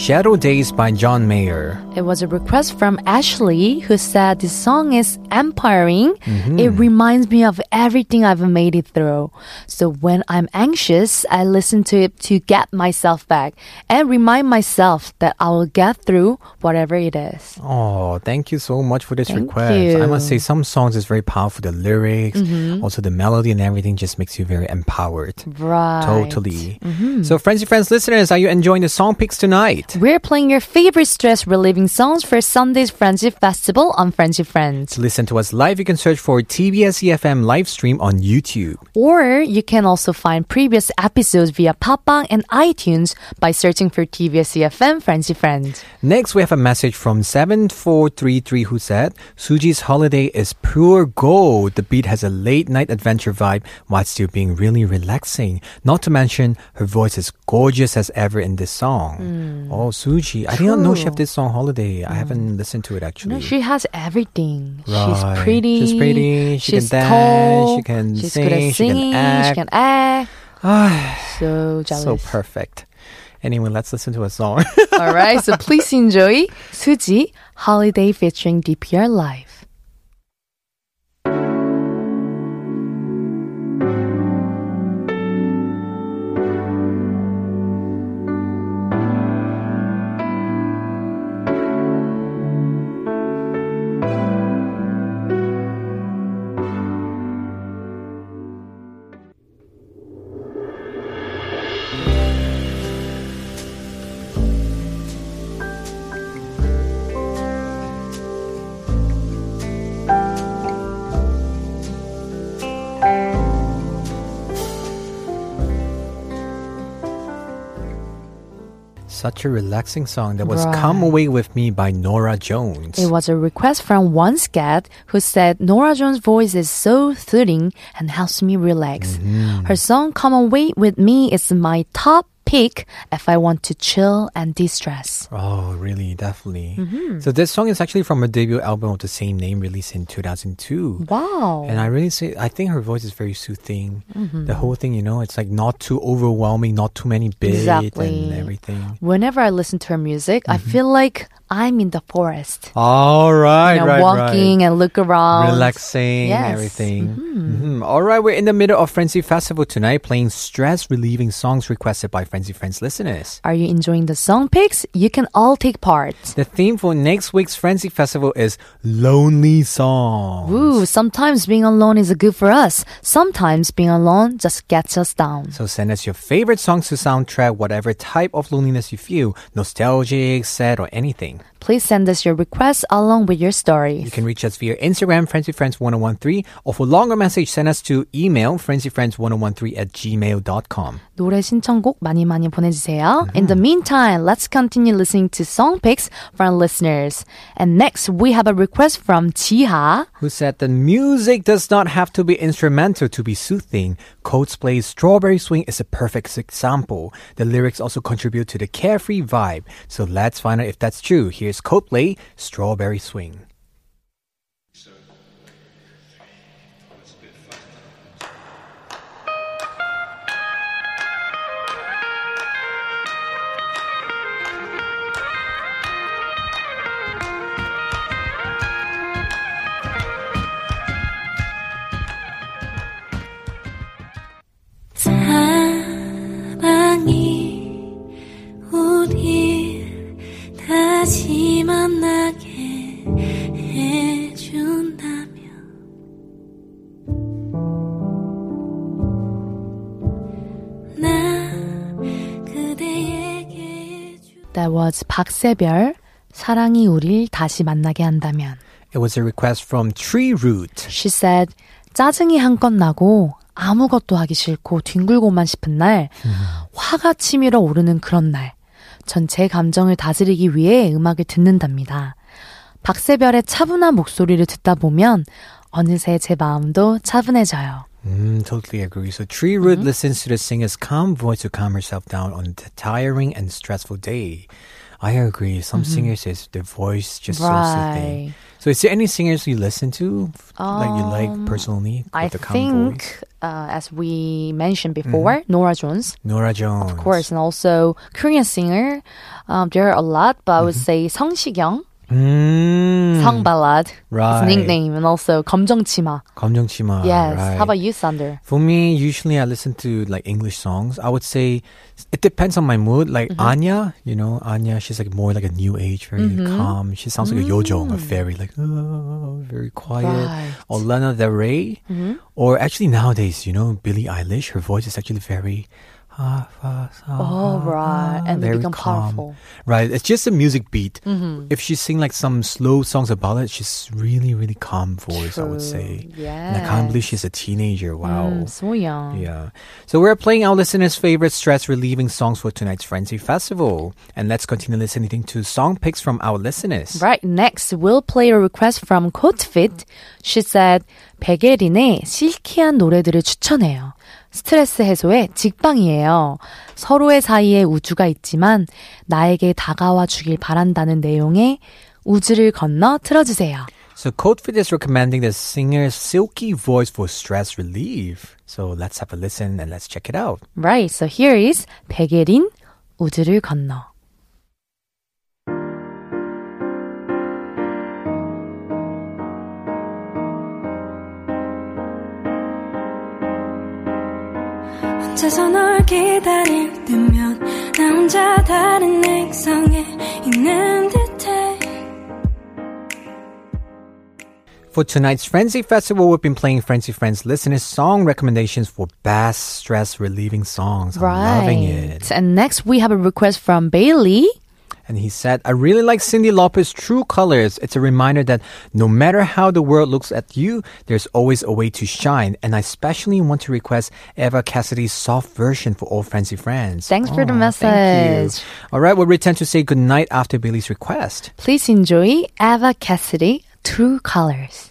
Shadow 0.00 0.34
Days 0.34 0.72
by 0.72 0.92
John 0.92 1.28
Mayer. 1.28 1.76
It 1.94 2.02
was 2.02 2.22
a 2.22 2.26
request 2.26 2.78
from 2.78 2.98
Ashley 3.04 3.80
who 3.80 3.98
said 3.98 4.40
this 4.40 4.50
song 4.50 4.94
is 4.94 5.18
empowering. 5.30 6.14
Mm-hmm. 6.24 6.58
It 6.58 6.68
reminds 6.70 7.28
me 7.28 7.44
of 7.44 7.60
everything 7.70 8.24
I've 8.24 8.40
made 8.40 8.74
it 8.74 8.86
through. 8.86 9.30
So 9.66 9.92
when 9.92 10.24
I'm 10.28 10.48
anxious, 10.54 11.26
I 11.30 11.44
listen 11.44 11.84
to 11.92 11.98
it 11.98 12.18
to 12.20 12.38
get 12.40 12.72
myself 12.72 13.28
back 13.28 13.52
and 13.90 14.08
remind 14.08 14.48
myself 14.48 15.12
that 15.18 15.36
I 15.38 15.50
will 15.50 15.66
get 15.66 15.98
through 16.06 16.38
whatever 16.62 16.94
it 16.96 17.14
is. 17.14 17.58
Oh, 17.62 18.18
thank 18.20 18.50
you 18.52 18.58
so 18.58 18.82
much 18.82 19.04
for 19.04 19.14
this 19.14 19.28
Thank 19.28 19.48
request. 19.54 19.96
I 19.98 20.06
must 20.06 20.28
say, 20.28 20.38
some 20.38 20.64
songs 20.64 20.96
is 20.96 21.04
very 21.04 21.22
powerful. 21.22 21.60
The 21.60 21.72
lyrics, 21.72 22.40
Mm-hmm. 22.40 22.82
also 22.82 23.02
the 23.02 23.10
melody 23.10 23.50
and 23.50 23.60
everything 23.60 23.96
just 23.96 24.18
makes 24.18 24.38
you 24.38 24.46
very 24.46 24.66
empowered. 24.70 25.44
Right. 25.60 26.00
Mm-hmm. 26.06 26.30
Totally. 26.30 27.22
So, 27.22 27.36
Friends, 27.38 27.60
and 27.60 27.68
Friends 27.68 27.90
listeners, 27.90 28.30
are 28.32 28.38
you 28.38 28.48
enjoying 28.48 28.80
the 28.80 28.88
song 28.88 29.14
picks 29.14 29.36
tonight? 29.36 29.89
We're 29.96 30.20
playing 30.20 30.50
your 30.50 30.60
favorite 30.60 31.06
stress 31.06 31.48
relieving 31.48 31.88
songs 31.88 32.22
for 32.22 32.40
Sunday's 32.40 32.90
Frenzy 32.90 33.30
Festival 33.30 33.92
on 33.96 34.12
Frenzy 34.12 34.44
Friends. 34.44 34.94
To 34.94 35.00
listen 35.00 35.26
to 35.26 35.38
us 35.38 35.52
live, 35.52 35.80
you 35.80 35.84
can 35.84 35.96
search 35.96 36.18
for 36.18 36.40
TBS 36.42 37.02
EFM 37.02 37.42
live 37.42 37.68
stream 37.68 38.00
on 38.00 38.20
YouTube. 38.20 38.76
Or 38.94 39.40
you 39.40 39.64
can 39.64 39.84
also 39.84 40.12
find 40.12 40.46
previous 40.46 40.92
episodes 40.96 41.50
via 41.50 41.74
Podbbang 41.74 42.28
and 42.30 42.46
iTunes 42.50 43.16
by 43.40 43.50
searching 43.50 43.90
for 43.90 44.06
TBS 44.06 44.62
EFM 44.62 45.02
Frenzy 45.02 45.34
Friends. 45.34 45.84
Next, 46.02 46.36
we 46.36 46.42
have 46.42 46.52
a 46.52 46.56
message 46.56 46.94
from 46.94 47.24
7433 47.24 48.64
who 48.64 48.78
said, 48.78 49.14
Suji's 49.36 49.80
holiday 49.80 50.26
is 50.26 50.52
pure 50.52 51.06
gold. 51.06 51.74
The 51.74 51.82
beat 51.82 52.06
has 52.06 52.22
a 52.22 52.30
late 52.30 52.68
night 52.68 52.90
adventure 52.90 53.32
vibe 53.32 53.64
while 53.88 54.04
still 54.04 54.28
being 54.28 54.54
really 54.54 54.84
relaxing. 54.84 55.60
Not 55.82 56.02
to 56.02 56.10
mention, 56.10 56.56
her 56.74 56.86
voice 56.86 57.18
is 57.18 57.32
gorgeous 57.46 57.96
as 57.96 58.10
ever 58.14 58.38
in 58.38 58.54
this 58.56 58.70
song. 58.70 59.16
Hmm. 59.16 59.79
Oh, 59.80 59.88
Suji. 59.88 60.46
I 60.46 60.56
didn't 60.56 60.82
know 60.82 60.94
she 60.94 61.04
had 61.04 61.16
this 61.16 61.30
song 61.30 61.50
Holiday. 61.52 62.04
I 62.04 62.12
haven't 62.12 62.58
listened 62.58 62.84
to 62.84 62.96
it 62.96 63.02
actually. 63.02 63.34
No, 63.34 63.40
she 63.40 63.60
has 63.60 63.86
everything. 63.94 64.84
Right. 64.86 65.06
She's 65.08 65.42
pretty. 65.44 65.80
She's 65.80 65.94
pretty, 65.94 66.58
she 66.58 66.72
can 66.72 66.80
she's 66.80 66.90
dance, 66.90 67.08
tall, 67.08 67.76
she 67.78 67.82
can 67.82 68.14
she's 68.16 68.32
sing, 68.32 68.44
good 68.44 68.52
at 68.52 68.74
she 68.74 68.86
can 68.88 69.14
act. 69.14 69.48
She 69.48 69.54
can 69.54 69.68
act. 69.72 70.30
Ah, 70.62 71.36
So 71.38 71.82
jealous. 71.82 72.04
so 72.04 72.16
perfect. 72.18 72.84
Anyway, 73.42 73.70
let's 73.70 73.90
listen 73.92 74.12
to 74.12 74.24
a 74.24 74.28
song. 74.30 74.62
All 74.92 75.14
right, 75.14 75.42
so 75.42 75.56
please 75.56 75.90
enjoy 75.94 76.44
Suji 76.72 77.32
Holiday 77.54 78.12
featuring 78.12 78.60
DPR 78.60 79.08
Live. 79.08 79.59
Such 119.40 119.46
a 119.46 119.48
relaxing 119.48 120.04
song 120.04 120.36
that 120.36 120.44
was 120.44 120.66
Right. 120.66 120.74
Come 120.76 121.02
Away 121.02 121.26
With 121.26 121.56
Me 121.56 121.70
by 121.70 121.90
Norah 121.92 122.36
Jones. 122.36 122.98
It 122.98 123.10
was 123.10 123.26
a 123.26 123.34
request 123.34 123.80
from 123.82 124.12
one 124.12 124.36
scat 124.36 124.86
who 125.06 125.18
said 125.18 125.58
Norah 125.60 125.94
Jones' 125.94 126.18
voice 126.18 126.54
is 126.54 126.68
so 126.68 127.14
soothing 127.14 127.72
and 127.98 128.10
helps 128.10 128.42
me 128.42 128.56
relax. 128.56 129.16
Mm-hmm. 129.16 129.64
Her 129.64 129.76
song 129.76 130.12
Come 130.12 130.34
Away 130.34 130.72
With 130.76 130.98
Me 130.98 131.32
is 131.32 131.50
my 131.52 131.86
top 131.94 132.28
pick 132.50 132.86
if 133.12 133.28
I 133.28 133.36
want 133.36 133.62
to 133.70 133.74
chill 133.76 134.28
and 134.34 134.54
de-stress. 134.54 135.28
Oh, 135.30 135.74
really? 135.74 136.14
Definitely. 136.14 136.74
Mm-hmm. 136.78 137.20
So 137.20 137.30
this 137.30 137.50
song 137.52 137.68
is 137.68 137.80
actually 137.80 138.02
from 138.02 138.24
a 138.24 138.28
debut 138.28 138.60
album 138.60 138.90
of 138.90 138.98
the 138.98 139.06
same 139.08 139.38
name 139.38 139.60
released 139.60 139.94
in 139.94 140.04
2002. 140.04 141.06
Wow. 141.08 141.64
And 141.68 141.78
I 141.78 141.86
really 141.86 142.10
say, 142.10 142.34
I 142.36 142.48
think 142.48 142.70
her 142.70 142.80
voice 142.80 143.04
is 143.04 143.12
very 143.12 143.34
soothing. 143.34 144.02
Mm-hmm. 144.18 144.46
The 144.46 144.54
whole 144.54 144.74
thing, 144.74 144.94
you 144.94 145.02
know, 145.02 145.20
it's 145.20 145.36
like 145.38 145.46
not 145.48 145.78
too 145.78 146.00
overwhelming, 146.00 146.74
not 146.74 146.94
too 146.96 147.08
many 147.08 147.30
beats 147.38 147.58
Exactly. 147.58 148.08
and 148.30 148.34
everything. 148.34 148.80
Whenever 148.98 149.40
I 149.40 149.50
listen 149.50 149.78
to 149.80 149.88
her 149.94 149.98
music, 149.98 150.42
I 150.48 150.56
Mm-hmm. 150.58 150.70
feel 150.70 150.88
like 150.92 151.28
I'm 151.52 151.80
in 151.80 151.90
the 151.90 152.02
forest. 152.06 152.70
All 152.76 153.34
right, 153.34 153.74
you 153.74 153.80
know, 153.80 153.86
right, 153.86 154.02
walking 154.02 154.58
right. 154.58 154.66
and 154.66 154.78
look 154.78 154.98
around. 154.98 155.50
Relaxing, 155.54 156.28
Yes. 156.28 156.52
everything. 156.52 157.02
Mhm. 157.16 157.82
All 157.82 158.02
right, 158.02 158.20
we're 158.22 158.36
in 158.38 158.44
the 158.44 158.52
middle 158.52 158.78
of 158.78 158.88
Frenzy 158.90 159.20
Festival 159.20 159.64
tonight, 159.64 160.02
playing 160.04 160.30
stress 160.30 160.88
relieving 160.90 161.30
songs 161.32 161.68
requested 161.68 162.10
by 162.12 162.22
Frenzy 162.40 162.54
Friends 162.54 162.80
listeners. 162.80 163.38
Are 163.44 163.52
you 163.52 163.68
enjoying 163.68 164.06
the 164.06 164.14
song 164.16 164.48
picks? 164.48 164.86
You 164.94 165.10
can 165.10 165.28
all 165.34 165.58
take 165.58 165.82
part. 165.82 166.16
The 166.36 166.44
theme 166.44 166.78
for 166.78 166.94
next 166.94 167.34
week's 167.34 167.54
Frenzy 167.54 167.90
Festival 167.90 168.32
is 168.34 168.56
lonely 168.82 169.62
songs. 169.62 170.50
Ooh, 170.50 170.86
sometimes 170.86 171.44
being 171.44 171.64
alone 171.64 171.98
is 171.98 172.14
good 172.14 172.34
for 172.34 172.50
us. 172.50 172.82
Sometimes 173.02 173.70
being 173.70 173.90
alone 173.90 174.38
just 174.38 174.66
gets 174.68 174.96
us 174.96 175.12
down. 175.12 175.52
So 175.52 175.66
send 175.66 175.92
us 175.92 176.06
your 176.06 176.14
favorite 176.14 176.58
songs 176.58 176.88
to 176.88 176.94
soundtrack 176.94 177.56
whatever 177.56 177.92
type 177.92 178.30
of 178.32 178.50
loneliness 178.50 178.90
you 178.90 178.96
feel, 178.96 179.36
nostalgic, 179.54 180.46
sad, 180.46 180.80
or 180.80 180.88
anything. 180.92 181.42
Please 181.59 181.83
send 181.83 182.07
us 182.07 182.23
your 182.23 182.35
requests 182.35 182.85
along 182.91 183.25
with 183.25 183.39
your 183.39 183.51
stories. 183.51 184.03
You 184.05 184.11
can 184.11 184.23
reach 184.23 184.45
us 184.45 184.55
via 184.57 184.75
Instagram, 184.77 185.25
FrenzyFriends1013, 185.27 186.45
or 186.63 186.73
for 186.75 186.85
longer 186.85 187.15
message, 187.15 187.49
send 187.49 187.67
us 187.67 187.81
to 187.83 188.05
email, 188.13 188.59
FrenzyFriends1013 188.59 189.75
at 189.75 189.91
gmail.com. 189.91 190.99
노래 191.15 191.41
신청곡 191.41 191.97
많이 192.01 192.25
많이 192.25 192.49
보내주세요. 192.49 193.27
In 193.33 193.47
the 193.47 193.55
meantime, 193.55 194.23
let's 194.23 194.47
continue 194.47 194.93
listening 194.93 195.29
to 195.29 195.43
song 195.43 195.79
picks 195.79 196.09
from 196.35 196.59
listeners. 196.59 197.25
And 197.57 197.77
next, 197.77 198.09
we 198.09 198.33
have 198.33 198.45
a 198.47 198.53
request 198.53 199.01
from 199.01 199.31
Jiha. 199.31 200.05
Who 200.21 200.29
said 200.29 200.59
the 200.59 200.67
music 200.67 201.45
does 201.45 201.71
not 201.71 201.87
have 201.87 202.11
to 202.13 202.23
be 202.23 202.35
instrumental 202.35 203.09
to 203.09 203.23
be 203.23 203.33
soothing. 203.33 203.97
Coldplay's 204.23 204.85
Strawberry 204.85 205.39
Swing 205.39 205.63
is 205.63 205.79
a 205.79 205.85
perfect 205.85 206.37
example. 206.37 207.11
The 207.37 207.45
lyrics 207.45 207.79
also 207.79 208.01
contribute 208.01 208.47
to 208.49 208.57
the 208.59 208.67
carefree 208.67 209.21
vibe. 209.21 209.63
So 209.87 210.03
let's 210.03 210.39
find 210.39 210.61
out 210.61 210.67
if 210.67 210.77
that's 210.77 211.01
true. 211.01 211.29
Here's 211.50 211.60
Coldplay, 211.60 212.16
Strawberry 212.36 213.00
Swing. 213.00 213.49
Was 254.90 255.04
박세별. 255.04 255.94
사랑이 256.32 256.88
우릴 256.88 257.28
다시 257.28 257.62
만나게 257.62 258.02
한다면. 258.02 258.56
It 258.88 258.98
was 258.98 259.16
a 259.16 259.22
request 259.22 259.64
from 259.64 259.92
Tree 259.92 260.32
Root. 260.32 260.88
She 260.88 261.06
said, 261.06 261.54
짜증이 261.94 262.38
한껏 262.38 262.72
나고 262.72 263.34
아무것도 263.54 264.16
하기 264.16 264.34
싫고 264.34 264.80
뒹굴고만 264.80 265.46
싶은 265.46 265.78
날, 265.78 266.08
화가 266.74 267.14
치밀어 267.14 267.60
오르는 267.60 268.00
그런 268.00 268.32
날, 268.32 268.54
전제 269.06 269.46
감정을 269.46 269.94
다스리기 269.94 270.56
위해 270.56 270.92
음악을 270.92 271.24
듣는답니다. 271.26 272.16
박세별의 272.82 273.44
차분한 273.44 273.94
목소리를 273.94 274.44
듣다 274.44 274.74
보면 274.74 275.24
어느새 275.70 276.18
제 276.18 276.34
마음도 276.34 276.98
차분해져요. 276.98 277.84
Mm, 278.06 278.44
totally 278.46 278.82
agree. 278.82 279.10
So 279.10 279.24
Tree 279.24 279.58
Root 279.58 279.78
listens 279.80 280.22
to 280.22 280.28
the 280.30 280.38
singer's 280.38 280.76
calm 280.76 281.14
voice 281.14 281.40
to 281.40 281.50
calm 281.50 281.74
herself 281.74 282.06
down 282.06 282.32
on 282.32 282.46
a 282.46 282.70
tiring 282.76 283.34
and 283.36 283.52
stressful 283.52 283.96
day. 283.98 284.46
I 285.02 285.12
agree. 285.12 285.60
Some 285.62 285.84
singers 285.84 286.26
is 286.26 286.48
their 286.52 286.62
voice 286.62 287.18
just 287.18 287.38
so 287.40 287.48
soothing. 287.48 288.34
So 288.58 288.68
is 288.68 288.80
there 288.82 288.90
any 288.92 289.06
singers 289.06 289.46
you 289.46 289.56
listen 289.56 289.90
to 289.92 290.30
like 290.58 290.92
you 290.92 291.04
like 291.08 291.30
Um, 291.30 291.46
personally 291.46 292.04
I 292.12 292.28
the 292.28 292.36
think, 292.36 293.24
uh, 293.40 293.68
as 293.72 293.90
we 293.90 294.52
mentioned 294.52 294.92
before, 294.94 295.42
Norah 295.48 295.74
Jones, 295.74 296.16
Norah 296.22 296.52
Jones. 296.52 296.92
of 296.92 296.98
course, 296.98 297.30
and 297.30 297.38
also 297.38 297.96
Korean 298.12 298.44
singer. 298.44 299.00
Um, 299.48 299.70
there 299.72 299.88
are 299.88 299.96
a 299.96 300.02
lot, 300.04 300.36
but 300.44 300.52
I 300.52 300.60
would 300.60 300.76
say 300.76 301.08
Sung 301.08 301.34
Si-kyung, 301.34 301.84
Mm. 302.10 303.22
Sangbalad. 303.22 303.92
Right. 304.10 304.44
His 304.44 304.56
nickname 304.56 304.94
and 304.94 305.06
also 305.06 305.42
검정치마. 305.42 306.22
검정치마. 306.34 307.04
Yes. 307.04 307.36
Right. 307.36 307.56
How 307.56 307.64
about 307.64 307.78
you, 307.78 307.92
Sander? 307.92 308.40
For 308.42 308.58
me, 308.58 308.94
usually 308.94 309.38
I 309.38 309.44
listen 309.44 309.74
to 309.74 310.04
like 310.06 310.26
English 310.26 310.58
songs. 310.58 310.98
I 310.98 311.08
would 311.08 311.22
say 311.22 311.62
it 312.12 312.20
depends 312.20 312.56
on 312.56 312.64
my 312.64 312.76
mood. 312.76 313.08
Like 313.08 313.30
mm-hmm. 313.30 313.40
Enya, 313.40 313.94
you 314.04 314.16
know, 314.16 314.40
Enya, 314.44 314.82
she's 314.82 314.98
like 314.98 315.14
more 315.14 315.32
like 315.32 315.44
a 315.44 315.52
new 315.52 315.76
age, 315.76 316.06
very 316.06 316.22
mm-hmm. 316.22 316.56
calm. 316.56 316.94
She 316.94 317.10
sounds 317.10 317.32
like 317.32 317.44
mm. 317.44 317.46
a 317.46 317.50
yojong, 317.50 317.94
a 317.94 317.98
fairy, 317.98 318.34
like 318.34 318.50
oh, 318.58 319.42
very 319.46 319.70
quiet. 319.70 320.26
Right. 320.26 320.50
Or 320.68 320.80
Lana 320.80 321.14
Del 321.14 321.30
Rey. 321.30 321.82
Mm-hmm. 321.88 322.14
Or 322.34 322.58
actually 322.58 322.88
nowadays, 322.88 323.46
you 323.46 323.52
know, 323.52 323.78
Billie 323.82 324.04
Eilish, 324.04 324.50
her 324.50 324.60
voice 324.60 324.86
is 324.86 324.98
actually 324.98 325.20
very 325.20 325.68
ah, 326.19 326.47
ah, 326.63 326.89
ah, 327.07 327.19
Oh, 327.19 327.59
right. 327.59 328.23
And 328.25 328.41
they 328.41 328.47
very 328.47 328.57
become 328.59 328.71
calm. 328.71 329.01
powerful. 329.03 329.35
Right. 329.65 329.91
It's 329.91 330.03
just 330.03 330.27
a 330.27 330.31
music 330.31 330.71
beat. 330.71 331.01
Mm-hmm. 331.05 331.47
If 331.49 331.59
she 331.59 331.75
sing 331.75 331.99
like 331.99 332.13
some 332.13 332.41
slow 332.41 332.83
songs 332.83 333.11
about 333.11 333.37
it, 333.37 333.49
she's 333.49 333.89
really, 333.93 334.33
really 334.33 334.53
calm 334.55 334.95
voice, 334.95 335.37
I 335.37 335.43
would 335.43 335.61
say. 335.61 336.07
And 336.17 336.55
I 336.55 336.61
can't 336.65 336.87
believe 336.87 337.03
she's 337.03 337.25
a 337.25 337.29
teenager. 337.29 337.97
Wow. 337.97 338.29
Mm, 338.31 338.49
so 338.49 338.71
young. 338.71 339.19
Yeah. 339.19 339.49
So 339.87 339.99
we're 339.99 340.15
playing 340.15 340.45
our 340.45 340.55
listeners' 340.55 340.95
favorite 340.95 341.33
stress 341.33 341.67
relieving 341.67 342.07
songs 342.07 342.39
for 342.39 342.49
tonight's 342.49 342.85
Frenzy 342.85 343.17
Festival. 343.17 343.93
And 344.15 344.29
let's 344.29 344.45
continue 344.45 344.79
listening 344.79 345.23
to 345.23 345.43
song 345.43 345.75
picks 345.77 345.99
from 345.99 346.19
our 346.23 346.37
listeners. 346.37 347.01
Right, 347.01 347.21
next 347.23 347.73
we'll 347.73 348.01
play 348.01 348.29
a 348.31 348.39
request 348.39 348.85
from 348.85 349.11
Coatfit. 349.11 349.83
She 350.23 350.41
said, 350.41 350.83
백예린의 351.19 352.03
실키한 352.05 352.77
노래들을 352.77 353.21
추천해요. 353.23 353.93
스트레스 354.30 354.82
해소의 354.82 355.28
직방이에요. 355.34 356.38
서로의 356.74 357.20
사이에 357.20 357.62
우주가 357.62 358.06
있지만 358.06 358.66
나에게 359.06 359.52
다가와 359.54 360.06
주길 360.06 360.36
바란다는 360.38 361.00
내용의 361.00 361.58
우주를 362.04 362.52
건너 362.52 362.98
틀어주세요. 363.02 363.66
So 363.96 364.10
Codefit 364.10 364.56
is 364.56 364.72
recommending 364.72 365.20
the 365.20 365.28
singer's 365.28 365.94
silky 365.94 366.52
voice 366.54 366.90
for 366.90 367.06
stress 367.06 367.58
relief. 367.58 368.34
So 368.46 368.68
let's 368.68 368.98
have 368.98 369.12
a 369.12 369.20
listen 369.20 369.60
and 369.60 369.70
let's 369.70 369.86
check 369.86 370.08
it 370.08 370.16
out. 370.16 370.40
Right, 370.56 370.90
so 370.90 371.06
here 371.06 371.36
is 371.36 371.66
백예린 371.88 372.50
우주를 372.96 373.40
건너. 373.42 373.89
혼자서 385.19 385.49
널 385.49 385.85
기다릴 385.85 386.85
때면 386.85 387.39
나 387.73 387.89
혼자 387.89 388.43
다른 388.43 389.03
액상에 389.03 389.85
있는 390.25 390.89
듯해 390.89 391.45
For 394.71 394.83
tonight's 394.83 395.23
Frenzy 395.23 395.61
Festival, 395.61 396.09
we've 396.09 396.21
been 396.21 396.35
playing 396.35 396.59
Frenzy 396.59 396.91
Friends 396.91 397.25
listeners' 397.25 397.63
song 397.63 398.03
recommendations 398.03 398.67
for 398.67 398.87
best 399.03 399.55
stress 399.55 400.01
relieving 400.01 400.43
songs. 400.43 400.97
I'm 400.97 401.03
loving 401.03 401.63
it. 401.63 402.11
And 402.11 402.35
next 402.35 402.65
we 402.65 402.79
have 402.79 402.91
a 402.91 402.97
request 402.97 403.39
from 403.39 403.69
Bailey. 403.69 404.27
And 404.90 404.98
he 404.98 405.08
said, 405.08 405.40
I 405.44 405.52
really 405.52 405.82
like 405.82 406.00
Cyndi 406.00 406.32
Lauper's 406.32 406.72
True 406.72 407.04
Colors. 407.04 407.58
It's 407.58 407.76
a 407.76 407.80
reminder 407.80 408.24
that 408.24 408.42
no 408.74 408.88
matter 408.88 409.22
how 409.22 409.52
the 409.52 409.62
world 409.62 409.88
looks 409.88 410.10
at 410.10 410.36
you, 410.36 410.64
there's 410.86 411.06
always 411.14 411.44
a 411.44 411.52
way 411.52 411.70
to 411.70 411.86
shine. 411.86 412.34
And 412.42 412.56
I 412.56 412.58
especially 412.58 413.20
want 413.20 413.40
to 413.42 413.52
request 413.52 413.92
Eva 414.16 414.42
Cassidy's 414.42 414.92
soft 414.92 415.30
version 415.36 415.74
for 415.74 415.86
all 415.86 416.02
Frenzy 416.02 416.34
Friends. 416.34 416.88
Thanks 416.88 417.08
for 417.08 417.24
the 417.24 417.32
Aw, 417.32 417.50
Thank 417.52 417.62
you. 417.62 418.18
message. 418.26 418.44
All 418.72 418.80
right, 418.80 418.96
we'll 418.96 419.06
return 419.06 419.36
to 419.36 419.46
say 419.46 419.62
goodnight 419.62 420.08
after 420.10 420.40
Billy's 420.40 420.68
request. 420.68 421.30
Please 421.36 421.68
enjoy 421.68 422.24
Eva 422.40 422.74
Cassidy, 422.74 423.44
True 423.62 424.00
Colors. 424.00 424.69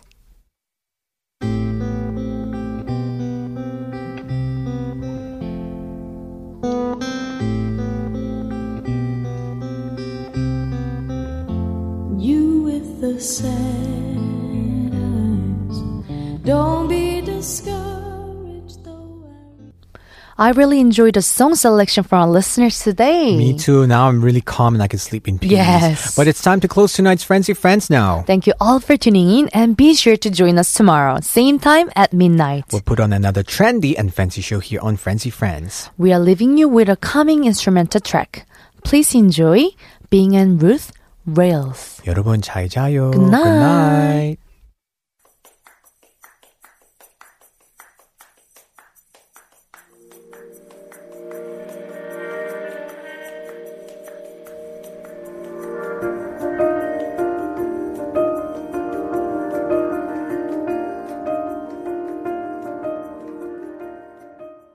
I 13.19 13.23
I 20.37 20.51
really 20.51 20.79
enjoyed 20.79 21.15
the 21.15 21.21
song 21.21 21.55
selection 21.55 22.05
from 22.05 22.21
our 22.21 22.29
listeners 22.29 22.79
today. 22.79 23.35
Me 23.35 23.57
too. 23.57 23.85
Now 23.87 24.07
I'm 24.07 24.21
really 24.21 24.39
calm 24.39 24.73
and 24.73 24.81
I 24.81 24.87
can 24.87 24.99
sleep 24.99 25.27
in 25.27 25.37
peace. 25.37 25.51
Yes. 25.51 26.15
But 26.15 26.29
it's 26.29 26.41
time 26.41 26.61
to 26.61 26.69
close 26.69 26.93
tonight's 26.93 27.25
Frenzy 27.25 27.53
Friends 27.53 27.89
now. 27.89 28.21
Thank 28.21 28.47
you 28.47 28.53
all 28.61 28.79
for 28.79 28.95
tuning 28.95 29.29
in 29.29 29.49
and 29.49 29.75
be 29.75 29.95
sure 29.95 30.15
to 30.15 30.29
join 30.29 30.57
us 30.57 30.71
tomorrow, 30.71 31.19
same 31.19 31.59
time 31.59 31.91
at 31.97 32.13
midnight. 32.13 32.71
We'll 32.71 32.83
put 32.83 33.01
on 33.01 33.11
another 33.11 33.43
trendy 33.43 33.95
and 33.99 34.13
fancy 34.13 34.39
show 34.39 34.59
here 34.59 34.79
on 34.79 34.95
Frenzy 34.95 35.29
Friends. 35.29 35.89
We 35.97 36.13
are 36.13 36.19
leaving 36.21 36.57
you 36.57 36.69
with 36.69 36.87
a 36.87 36.95
calming 36.95 37.43
instrumental 37.43 37.99
track. 37.99 38.47
Please 38.85 39.13
enjoy 39.13 39.65
Bing 40.09 40.37
and 40.37 40.63
Ruth 40.63 40.93
Rails. 41.37 42.01
여러분 42.07 42.41
잘 42.41 42.69
자요. 42.69 43.11
Good 43.11 43.29
night. 43.29 43.43
Good 43.43 43.59
night. 43.59 44.39